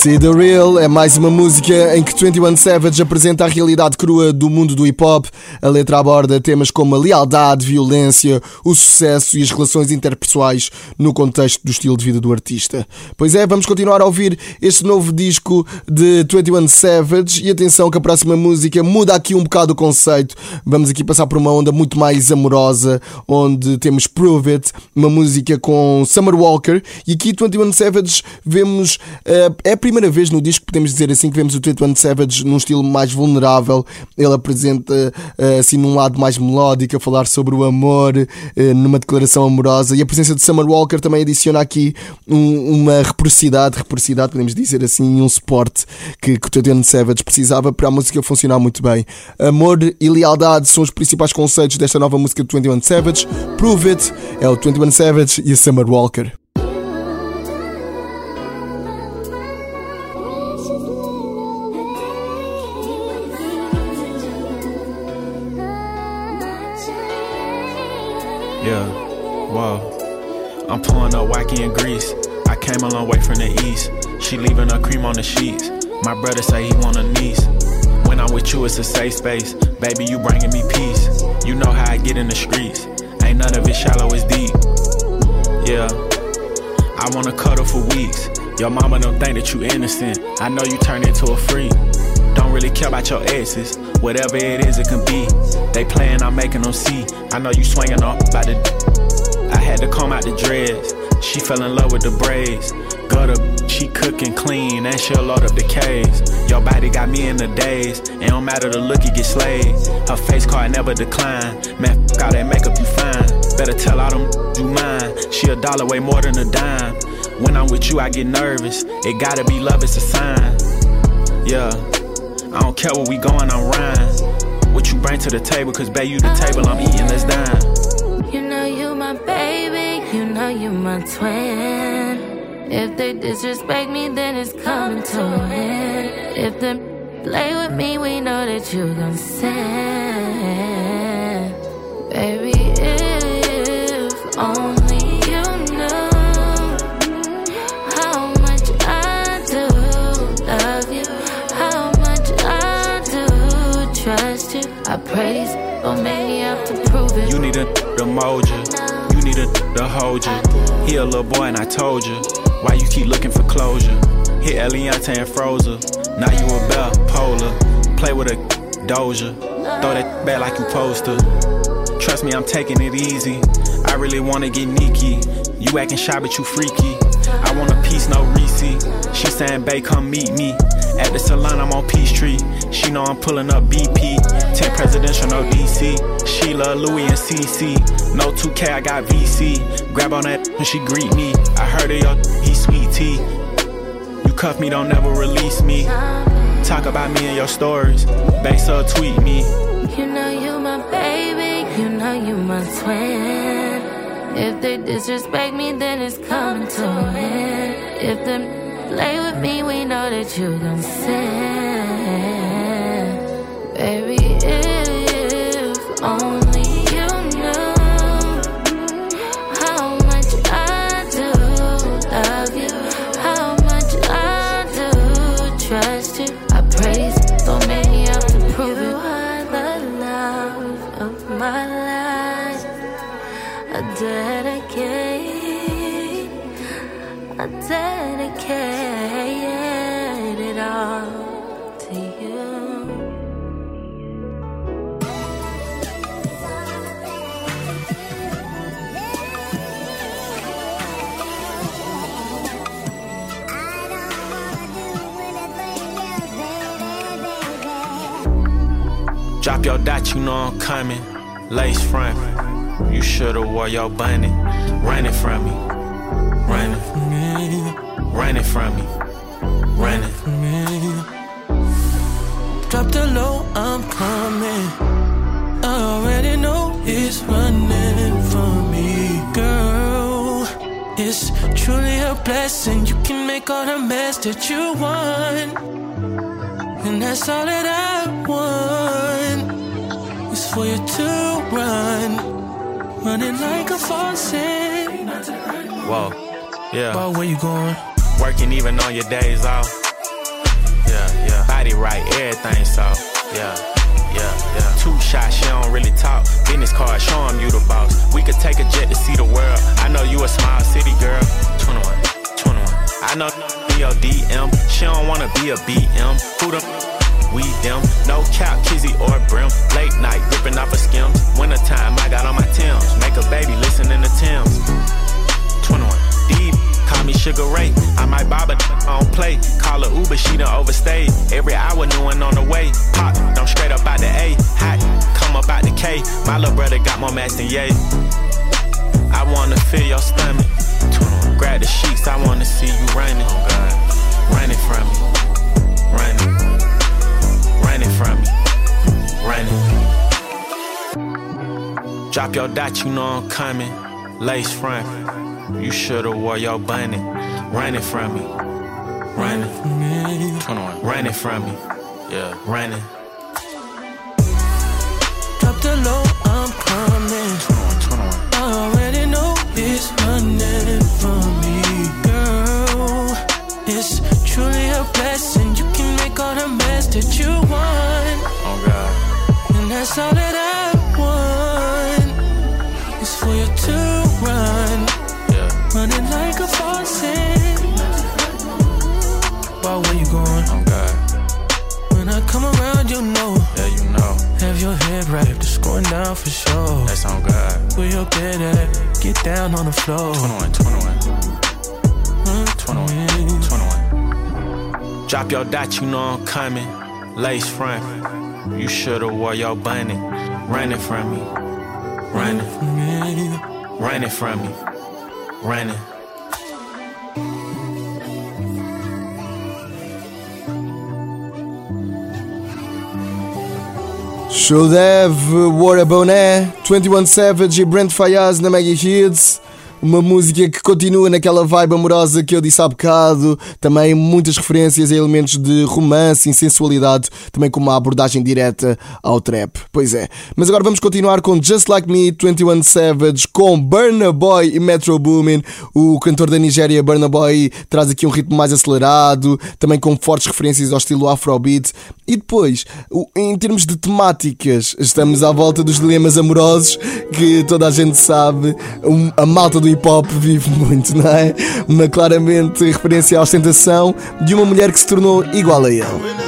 See 0.01 0.17
the 0.17 0.31
Real 0.31 0.79
é 0.79 0.87
mais 0.87 1.15
uma 1.15 1.29
música 1.29 1.95
em 1.95 2.01
que 2.01 2.15
21 2.15 2.57
Savage 2.57 2.99
apresenta 3.03 3.45
a 3.45 3.47
realidade 3.47 3.95
crua 3.95 4.33
do 4.33 4.49
mundo 4.49 4.73
do 4.73 4.87
hip 4.87 5.03
hop. 5.03 5.27
A 5.61 5.69
letra 5.69 5.99
aborda 5.99 6.41
temas 6.41 6.71
como 6.71 6.95
a 6.95 6.97
lealdade, 6.97 7.67
violência, 7.67 8.41
o 8.65 8.73
sucesso 8.73 9.37
e 9.37 9.43
as 9.43 9.51
relações 9.51 9.91
interpessoais 9.91 10.71
no 10.97 11.13
contexto 11.13 11.63
do 11.63 11.69
estilo 11.69 11.95
de 11.95 12.03
vida 12.03 12.19
do 12.19 12.33
artista. 12.33 12.83
Pois 13.15 13.35
é, 13.35 13.45
vamos 13.45 13.67
continuar 13.67 14.01
a 14.01 14.05
ouvir 14.05 14.39
este 14.59 14.83
novo 14.83 15.13
disco 15.13 15.67
de 15.87 16.25
21 16.27 16.67
Savage 16.67 17.45
e 17.45 17.51
atenção 17.51 17.91
que 17.91 17.99
a 17.99 18.01
próxima 18.01 18.35
música 18.35 18.81
muda 18.81 19.13
aqui 19.13 19.35
um 19.35 19.43
bocado 19.43 19.73
o 19.73 19.75
conceito. 19.75 20.33
Vamos 20.65 20.89
aqui 20.89 21.03
passar 21.03 21.27
por 21.27 21.37
uma 21.37 21.51
onda 21.51 21.71
muito 21.71 21.99
mais 21.99 22.31
amorosa, 22.31 22.99
onde 23.27 23.77
temos 23.77 24.07
Prove 24.07 24.53
It, 24.53 24.71
uma 24.95 25.11
música 25.11 25.59
com 25.59 26.03
Summer 26.07 26.33
Walker 26.33 26.81
e 27.05 27.11
aqui 27.11 27.35
21 27.39 27.71
Savage 27.71 28.23
vemos 28.43 28.95
uh, 28.95 29.55
é 29.63 29.73
a 29.73 29.90
primeira 29.91 30.09
vez 30.09 30.29
no 30.29 30.41
disco, 30.41 30.65
podemos 30.65 30.93
dizer 30.93 31.11
assim, 31.11 31.29
que 31.29 31.35
vemos 31.35 31.53
o 31.53 31.59
21 31.61 31.93
Savage 31.97 32.45
num 32.45 32.55
estilo 32.55 32.81
mais 32.81 33.11
vulnerável. 33.11 33.85
Ele 34.17 34.33
apresenta 34.33 35.13
eh, 35.37 35.59
assim 35.59 35.75
num 35.77 35.95
lado 35.95 36.17
mais 36.17 36.37
melódico, 36.37 36.95
a 36.95 36.99
falar 36.99 37.27
sobre 37.27 37.53
o 37.53 37.65
amor, 37.65 38.15
eh, 38.17 38.73
numa 38.73 38.97
declaração 38.97 39.43
amorosa. 39.43 39.93
E 39.93 40.01
a 40.01 40.05
presença 40.05 40.33
de 40.33 40.41
Summer 40.41 40.65
Walker 40.65 40.97
também 41.01 41.23
adiciona 41.23 41.59
aqui 41.59 41.93
um, 42.25 42.83
uma 42.83 42.99
reciprocidade, 42.99 43.75
reciprocidade, 43.75 44.31
podemos 44.31 44.55
dizer 44.55 44.81
assim, 44.81 45.21
um 45.21 45.27
suporte 45.27 45.85
que, 46.21 46.39
que 46.39 46.47
o 46.47 46.51
21 46.55 46.83
Savage 46.83 47.21
precisava 47.25 47.73
para 47.73 47.89
a 47.89 47.91
música 47.91 48.23
funcionar 48.23 48.59
muito 48.59 48.81
bem. 48.81 49.05
Amor 49.37 49.77
e 49.99 50.09
lealdade 50.09 50.69
são 50.69 50.83
os 50.83 50.89
principais 50.89 51.33
conceitos 51.33 51.75
desta 51.75 51.99
nova 51.99 52.17
música 52.17 52.45
do 52.45 52.57
21 52.57 52.81
Savage. 52.81 53.27
Prove 53.57 53.89
It 53.89 54.13
é 54.39 54.47
o 54.47 54.55
21 54.55 54.89
Savage 54.89 55.43
e 55.45 55.51
a 55.51 55.57
Summer 55.57 55.89
Walker. 55.89 56.40
In 71.61 71.73
Greece. 71.73 72.13
I 72.47 72.55
came 72.55 72.81
a 72.83 72.89
long 72.89 73.07
way 73.07 73.19
from 73.21 73.35
the 73.35 73.49
east. 73.65 73.91
She 74.23 74.37
leaving 74.37 74.69
her 74.69 74.79
cream 74.79 75.05
on 75.05 75.13
the 75.13 75.23
sheets. 75.23 75.69
My 76.03 76.13
brother 76.13 76.41
say 76.41 76.67
he 76.67 76.73
want 76.77 76.97
a 76.97 77.03
niece. 77.21 77.45
When 78.07 78.19
I'm 78.19 78.33
with 78.33 78.51
you, 78.53 78.65
it's 78.65 78.77
a 78.79 78.83
safe 78.83 79.13
space. 79.13 79.53
Baby, 79.53 80.05
you 80.05 80.17
bringing 80.19 80.51
me 80.51 80.63
peace. 80.73 81.23
You 81.45 81.55
know 81.55 81.71
how 81.71 81.91
I 81.91 81.97
get 81.97 82.17
in 82.17 82.27
the 82.27 82.35
streets. 82.35 82.85
Ain't 83.23 83.37
none 83.37 83.55
of 83.55 83.67
it 83.67 83.75
shallow, 83.75 84.09
it's 84.13 84.25
deep. 84.25 84.51
Yeah, 85.69 85.87
I 86.97 87.09
wanna 87.13 87.33
cuddle 87.33 87.65
for 87.65 87.83
weeks. 87.95 88.29
Your 88.59 88.69
mama 88.69 88.99
don't 88.99 89.19
think 89.19 89.35
that 89.35 89.53
you 89.53 89.63
innocent. 89.63 90.19
I 90.39 90.49
know 90.49 90.63
you 90.63 90.77
turned 90.79 91.07
into 91.07 91.31
a 91.31 91.37
freak. 91.37 91.71
Don't 92.33 92.51
really 92.51 92.71
care 92.71 92.87
about 92.87 93.09
your 93.09 93.21
exes. 93.23 93.77
Whatever 94.01 94.37
it 94.37 94.65
is, 94.65 94.79
it 94.79 94.87
can 94.87 95.03
be. 95.05 95.27
They 95.73 95.85
playing, 95.85 96.23
I'm 96.23 96.35
making 96.35 96.63
them 96.63 96.73
see. 96.73 97.05
I 97.31 97.39
know 97.39 97.51
you 97.51 97.63
swinging 97.63 98.03
off 98.03 98.19
by 98.31 98.43
the. 98.43 98.55
I 99.53 99.57
had 99.57 99.79
to 99.81 99.87
comb 99.87 100.11
out 100.11 100.23
the 100.23 100.35
dreads. 100.35 100.93
She 101.21 101.39
fell 101.39 101.61
in 101.61 101.75
love 101.75 101.91
with 101.91 102.01
the 102.01 102.11
braids. 102.11 102.71
Gutter, 103.07 103.67
she 103.67 103.87
cooking 103.87 104.33
clean 104.33 104.85
and 104.85 104.99
she'll 104.99 105.23
load 105.23 105.43
up 105.43 105.55
the 105.55 105.63
caves. 105.63 106.21
Your 106.49 106.61
body 106.61 106.89
got 106.89 107.09
me 107.09 107.27
in 107.27 107.37
the 107.37 107.47
daze. 107.47 107.99
It 107.99 108.27
don't 108.29 108.45
matter 108.45 108.69
the 108.69 108.79
look, 108.79 109.03
you 109.03 109.11
get 109.13 109.25
slayed. 109.25 109.75
Her 110.09 110.17
face 110.17 110.45
card 110.45 110.71
never 110.73 110.93
decline. 110.93 111.55
Man, 111.79 112.05
f 112.11 112.21
all 112.21 112.31
that 112.31 112.45
makeup 112.47 112.77
you 112.77 112.85
fine. 112.85 113.57
Better 113.57 113.73
tell 113.73 113.99
all 113.99 114.09
them 114.09 114.25
you 114.57 114.67
mine. 114.73 115.31
She 115.31 115.49
a 115.49 115.55
dollar 115.55 115.85
way 115.85 115.99
more 115.99 116.21
than 116.21 116.37
a 116.37 116.45
dime. 116.45 116.95
When 117.41 117.55
I'm 117.55 117.67
with 117.67 117.89
you, 117.89 117.99
I 117.99 118.09
get 118.09 118.27
nervous. 118.27 118.83
It 118.87 119.19
gotta 119.19 119.43
be 119.45 119.59
love, 119.59 119.83
it's 119.83 119.97
a 119.97 120.01
sign. 120.01 120.57
Yeah. 121.45 121.69
I 122.53 122.59
don't 122.61 122.75
care 122.75 122.91
where 122.93 123.07
we 123.07 123.17
going, 123.17 123.49
I'm 123.49 123.71
rhyme. 123.71 124.73
What 124.73 124.91
you 124.91 124.99
bring 124.99 125.19
to 125.19 125.29
the 125.29 125.39
table, 125.39 125.71
cause 125.71 125.89
babe, 125.89 126.09
you 126.09 126.19
the 126.19 126.27
uh-huh. 126.27 126.45
table, 126.45 126.67
I'm 126.67 126.79
eating, 126.79 127.07
let's 127.07 127.23
dine. 127.23 128.33
You 128.33 128.41
know 128.41 128.65
you 128.65 128.93
my 128.95 129.13
baby, 129.13 129.90
know 130.41 130.49
you 130.49 130.71
my 130.71 130.99
twin. 131.01 132.17
If 132.81 132.97
they 132.97 133.13
disrespect 133.13 133.91
me, 133.91 134.09
then 134.09 134.35
it's 134.41 134.53
coming 134.63 135.03
to 135.03 135.21
an 135.21 135.51
end. 135.51 136.37
If 136.45 136.53
they 136.61 136.73
play 137.23 137.49
with 137.61 137.73
me, 137.81 137.97
we 137.99 138.21
know 138.21 138.41
that 138.49 138.73
you 138.73 138.85
gon' 138.99 139.17
sin. 139.17 139.51
Baby, 142.09 142.57
if 142.93 144.13
only 144.49 145.03
you 145.29 145.43
knew 145.77 146.09
how 147.97 148.17
much 148.45 148.67
I 148.81 149.43
do 149.53 149.65
love 150.51 150.87
you, 150.97 151.07
how 151.61 151.81
much 152.05 152.27
I 152.43 152.91
out 156.41 156.65
to 156.67 156.73
prove 156.89 157.13
it. 157.21 157.29
You 157.31 157.39
need 157.39 157.57
a 157.57 157.65
to 158.71 158.80
need 159.31 159.43
a 159.43 159.53
to 159.75 159.87
hold 159.87 160.25
you. 160.25 160.31
He 160.85 160.95
a 160.97 161.05
little 161.05 161.23
boy 161.23 161.45
and 161.45 161.57
I 161.57 161.65
told 161.65 162.05
you. 162.05 162.15
Why 162.63 162.73
you 162.73 162.87
keep 162.87 163.07
looking 163.07 163.31
for 163.31 163.43
closure? 163.43 163.91
Hit 164.41 164.55
Eliantte 164.55 165.17
and 165.17 165.27
Frozen. 165.27 165.79
Now 166.19 166.31
you 166.31 166.45
a 166.45 166.67
bell 166.69 166.91
polar. 167.07 167.51
Play 167.97 168.13
with 168.13 168.31
a 168.31 168.35
doja. 168.87 169.35
Throw 169.81 169.93
that 169.93 170.25
back 170.25 170.39
like 170.41 170.59
you 170.59 170.65
to. 170.65 171.99
Trust 171.99 172.23
me, 172.23 172.33
I'm 172.33 172.45
taking 172.45 172.81
it 172.81 172.93
easy. 172.93 173.39
I 173.85 173.95
really 173.95 174.19
wanna 174.19 174.49
get 174.49 174.67
Nikki. 174.67 175.19
You 175.59 175.77
acting 175.77 175.97
shy, 175.97 176.19
but 176.19 176.37
you 176.37 176.43
freaky. 176.43 176.97
I 177.29 177.53
want 177.57 177.71
a 177.71 177.81
piece, 177.89 178.09
no 178.09 178.23
receipt. 178.33 178.83
She 179.13 179.27
saying, 179.27 179.63
babe, 179.63 179.85
come 179.85 180.09
meet 180.09 180.31
me. 180.33 180.55
At 181.01 181.13
the 181.13 181.19
salon, 181.19 181.59
I'm 181.59 181.71
on 181.73 181.87
Peachtree. 181.87 182.37
She 182.71 182.91
know 182.91 183.03
I'm 183.03 183.17
pulling 183.17 183.49
up 183.49 183.63
BP. 183.63 184.21
10 184.55 184.75
presidential, 184.75 185.27
no 185.29 185.43
DC. 185.49 185.97
Sheila, 186.27 186.75
Louis, 186.75 187.05
and 187.05 187.13
CC. 187.13 187.75
No 188.15 188.31
2K, 188.31 188.69
I 188.69 188.81
got 188.81 189.05
VC. 189.05 189.91
Grab 189.93 190.13
on 190.13 190.23
that 190.23 190.47
when 190.47 190.63
she 190.63 190.77
greet 190.85 191.13
me. 191.15 191.33
I 191.57 191.65
heard 191.65 191.89
of 191.89 191.97
your, 191.97 192.15
he 192.43 192.53
sweet 192.53 192.91
tea. 192.93 193.17
You 194.25 194.33
cuff 194.33 194.59
me, 194.59 194.69
don't 194.69 194.89
never 194.89 195.09
release 195.09 195.63
me. 195.63 195.85
Talk 196.63 196.85
about 196.85 197.11
me 197.11 197.29
in 197.29 197.35
your 197.35 197.47
stories. 197.47 198.05
Base 198.43 198.69
up, 198.69 198.87
tweet 198.87 199.19
me. 199.23 199.39
You 199.97 200.05
know 200.05 200.29
you 200.29 200.59
my 200.59 200.77
baby, 200.91 201.81
you 201.81 201.89
know 201.89 202.13
you 202.13 202.37
my 202.37 202.63
twin. 202.79 203.81
If 204.37 204.61
they 204.61 204.77
disrespect 204.77 205.55
me, 205.55 205.73
then 205.73 205.99
it's 206.01 206.17
coming 206.29 206.67
to 206.67 206.87
an 206.87 207.15
end. 207.15 208.01
If 208.01 208.23
them 208.23 208.60
play 208.91 209.19
with 209.19 209.37
me, 209.41 209.63
we 209.63 209.85
know 209.85 210.09
that 210.09 210.37
you 210.37 210.59
gon' 210.59 210.81
sin. 210.81 211.11
Baby, 213.73 214.70
you 260.15 260.21
know 260.21 260.33
I'm 260.33 260.59
coming. 260.59 261.01
Lace 261.49 261.81
front. 261.89 262.17
You 262.91 263.01
should've 263.01 263.47
wore 263.49 263.67
your 263.67 263.89
bunny. 263.89 264.29
Running 264.87 265.13
from 265.13 265.45
me. 265.45 265.51
Running. 266.51 266.81
From 266.81 267.09
me. 267.09 267.71
Running 268.19 268.43
from 268.43 268.75
me. 268.75 268.83
Running. 269.81 270.11
Drop 272.69 272.87
the 272.91 273.05
low, 273.13 273.45
I'm 273.53 273.83
coming. 273.89 274.65
I 275.63 275.75
already 275.93 276.37
know 276.37 276.81
it's 276.85 277.21
running 277.23 278.21
from 278.31 278.71
me, 278.71 279.21
girl. 279.33 280.47
It's 280.97 281.31
truly 281.61 281.99
a 281.99 282.15
blessing. 282.25 282.85
You 282.85 282.95
can 283.03 283.27
make 283.27 283.49
all 283.49 283.65
the 283.65 283.77
mess 283.77 284.17
that 284.19 284.49
you 284.49 284.73
want. 284.73 285.57
And 286.85 287.01
that's 287.01 287.29
all 287.29 287.45
that 287.45 287.65
I 287.65 288.27
want. 288.27 288.80
For 290.53 290.65
you 290.65 290.75
to 290.75 291.47
run. 291.49 292.11
Running 293.05 293.39
like 293.39 293.69
a 293.69 293.77
faucet. 293.77 294.89
Whoa. 295.87 296.11
Yeah. 296.73 296.91
Boy, 296.91 297.11
where 297.17 297.23
you 297.23 297.37
going? 297.37 297.75
Working 298.19 298.51
even 298.51 298.77
on 298.81 298.93
your 298.93 299.05
days 299.05 299.45
off. 299.45 299.69
Yeah, 300.87 301.07
yeah. 301.25 301.47
Body 301.47 301.73
right, 301.73 302.03
everything 302.19 302.65
soft. 302.65 303.01
Yeah, 303.33 303.55
yeah, 304.13 304.55
yeah. 304.55 304.75
Two 304.77 304.99
shots, 304.99 305.35
she 305.35 305.45
don't 305.45 305.71
really 305.71 305.91
talk. 305.91 306.25
Business 306.45 306.73
card, 306.73 307.01
show 307.01 307.27
'em 307.27 307.39
you 307.39 307.49
the 307.49 307.63
boss. 307.69 308.13
We 308.13 308.21
could 308.21 308.39
take 308.41 308.59
a 308.59 308.65
jet 308.65 308.89
to 308.89 308.95
see 308.95 309.15
the 309.15 309.23
world. 309.23 309.59
I 309.77 309.87
know 309.87 310.03
you 310.03 310.21
a 310.23 310.27
small 310.27 310.59
city 310.59 310.91
girl. 310.99 311.21
21, 311.59 311.95
21. 312.35 312.75
I 313.03 313.15
know 313.15 313.29
your 313.77 313.93
DM. 314.03 314.51
She 314.69 314.83
don't 314.83 315.07
wanna 315.07 315.29
be 315.35 315.51
a 315.51 315.57
BM. 315.65 316.19
Who 316.41 316.51
the 316.51 316.90
we 317.33 317.43
them? 317.63 317.81
No 318.07 318.23
cap, 318.31 318.63
kizzy 318.65 318.93
or 318.99 319.19
brim. 319.27 319.49
Late 319.75 319.95
night, 319.99 320.21
ripping 320.31 320.57
off 320.57 320.71
a 320.73 320.77
skims. 320.77 321.15
Wintertime, 321.39 321.95
I 321.99 322.09
got 322.09 322.25
on 322.25 322.35
my 322.35 322.47
Tims. 322.53 322.85
Make 322.99 323.15
a 323.15 323.25
baby 323.29 323.55
listening 323.55 324.01
to 324.03 324.11
Tems. 324.19 324.59
21. 325.63 325.87
Deep, 326.29 326.53
call 326.87 327.03
me 327.03 327.13
Sugar 327.13 327.45
Ray. 327.45 327.73
I 327.97 328.05
might 328.05 328.29
bob 328.29 328.49
a 328.49 328.55
on 328.87 329.05
play. 329.11 329.39
Call 329.59 329.83
her 329.83 329.93
Uber, 329.93 330.17
she 330.17 330.37
done 330.37 330.53
overstayed. 330.53 331.09
Every 331.31 331.53
hour, 331.53 331.85
new 331.85 332.03
one 332.03 332.21
on 332.21 332.35
the 332.35 332.43
way. 332.43 332.71
Pop, 332.93 333.15
don't 333.35 333.47
straight 333.47 333.71
up 333.71 333.85
out 333.85 333.99
the 333.99 334.07
A. 334.07 334.35
Hot, 334.59 334.79
come 335.15 335.35
up 335.35 335.49
out 335.49 335.63
the 335.63 335.71
K. 335.71 336.03
My 336.25 336.37
little 336.37 336.55
brother 336.55 336.79
got 336.79 336.99
more 336.99 337.11
mass 337.11 337.35
than 337.35 337.47
Ye. 337.47 337.71
I 339.13 339.23
wanna 339.33 339.57
feel 339.71 339.87
your 339.87 339.99
stomach. 339.99 340.45
21. 340.91 341.37
Grab 341.37 341.61
the 341.61 341.67
sheets, 341.67 342.07
I 342.07 342.17
wanna 342.25 342.45
see 342.45 342.67
you 342.67 342.85
running. 342.95 343.27
Running 344.31 344.57
from 344.67 344.87
me. 344.87 344.97
Running. 345.91 346.50
Running 348.01 348.01
from 348.01 348.19
me. 348.21 348.27
Running. 349.23 349.61
Drop 352.11 352.35
your 352.35 352.47
dot, 352.47 352.83
you 352.83 352.91
know 352.91 353.03
I'm 353.03 353.29
coming. 353.29 353.71
Lace 354.19 354.51
front. 354.51 354.85
You 355.63 355.71
should've 355.71 356.17
wore 356.17 356.37
your 356.37 356.57
bunny. 356.59 356.97
Running 356.97 357.81
from 357.81 358.15
me. 358.15 358.21
Running. 359.15 360.39
21. 360.39 360.81
Running 360.81 361.13
from 361.13 361.43
me. 361.45 361.51
Yeah, 362.09 362.37
running. 362.45 362.81
The 399.71 399.81
floor. 399.83 400.13
21, 400.15 400.51
21. 400.51 400.97
Huh? 402.25 402.45
21, 402.57 403.41
21. 403.41 405.07
Drop 405.07 405.31
your 405.31 405.45
dot, 405.45 405.79
you 405.79 405.87
know 405.87 405.99
I'm 405.99 406.25
coming. 406.25 406.67
Lace 407.15 407.47
front. 407.47 407.81
You 408.59 408.67
should've 408.67 409.13
wore 409.13 409.33
your 409.33 409.55
bunny. 409.55 409.95
Running 409.95 410.77
from 410.77 411.11
me. 411.11 411.21
Running. 412.11 413.39
Running 413.79 414.09
from 414.09 414.41
me. 414.41 414.49
Running. 415.41 415.77
Should 424.31 424.73
have 424.73 425.31
Wore 425.31 425.77
a 425.77 425.85
Boné, 425.85 426.51
21 426.65 427.05
Savage 427.05 427.61
e 427.61 427.63
Brent 427.63 427.91
Faiyaz 427.93 428.41
na 428.41 428.49
Mega 428.49 428.73
Hits. 428.73 429.40
Uma 429.81 429.99
música 429.99 430.47
que 430.47 430.61
continua 430.61 431.09
naquela 431.09 431.43
vibe 431.43 431.73
amorosa 431.73 432.23
que 432.23 432.35
eu 432.35 432.41
disse 432.41 432.61
há 432.61 432.69
bocado, 432.69 433.37
também 433.59 433.95
muitas 433.95 434.37
referências 434.37 434.91
a 434.91 434.95
elementos 434.95 435.37
de 435.37 435.63
romance 435.63 436.29
e 436.29 436.33
sensualidade, 436.35 437.09
também 437.31 437.49
com 437.49 437.59
uma 437.59 437.75
abordagem 437.75 438.21
direta 438.21 438.77
ao 439.01 439.19
trap. 439.19 439.57
Pois 439.71 439.95
é. 439.95 440.07
Mas 440.35 440.49
agora 440.49 440.63
vamos 440.63 440.79
continuar 440.79 441.19
com 441.19 441.41
Just 441.41 441.67
Like 441.67 441.91
Me, 441.91 442.11
21 442.11 442.61
Savage, 442.61 443.27
com 443.27 443.59
Burna 443.59 444.11
Boy 444.11 444.55
e 444.55 444.59
Metro 444.59 444.99
Boomin. 444.99 445.41
O 445.73 445.99
cantor 445.99 446.29
da 446.29 446.37
Nigéria, 446.37 446.83
Burna 446.83 447.09
Boy, 447.09 447.51
traz 447.67 447.89
aqui 447.89 448.05
um 448.05 448.11
ritmo 448.11 448.37
mais 448.37 448.53
acelerado, 448.53 449.39
também 449.57 449.79
com 449.79 449.97
fortes 449.97 450.27
referências 450.27 450.71
ao 450.71 450.77
estilo 450.77 451.09
Afrobeat. 451.09 451.73
E 452.07 452.17
depois, 452.17 452.65
em 453.15 453.35
termos 453.35 453.65
de 453.65 453.75
temáticas, 453.77 454.75
estamos 454.77 455.23
à 455.23 455.31
volta 455.31 455.63
dos 455.63 455.79
dilemas 455.79 456.19
amorosos 456.19 456.77
que 457.13 457.43
toda 457.45 457.65
a 457.65 457.71
gente 457.71 457.97
sabe, 457.97 458.55
a 459.17 459.25
malta 459.25 459.59
do 459.59 459.70
hip 459.71 459.87
hop 459.87 460.07
vive 460.07 460.49
muito, 460.49 460.95
não 460.97 461.09
é? 461.09 461.33
Uma 461.67 461.87
claramente 461.87 462.63
referência 462.63 463.17
à 463.17 463.21
ostentação 463.21 463.95
de 464.21 464.35
uma 464.35 464.45
mulher 464.45 464.71
que 464.71 464.79
se 464.79 464.87
tornou 464.87 465.23
igual 465.33 465.65
a 465.65 465.69
ele. 465.69 466.21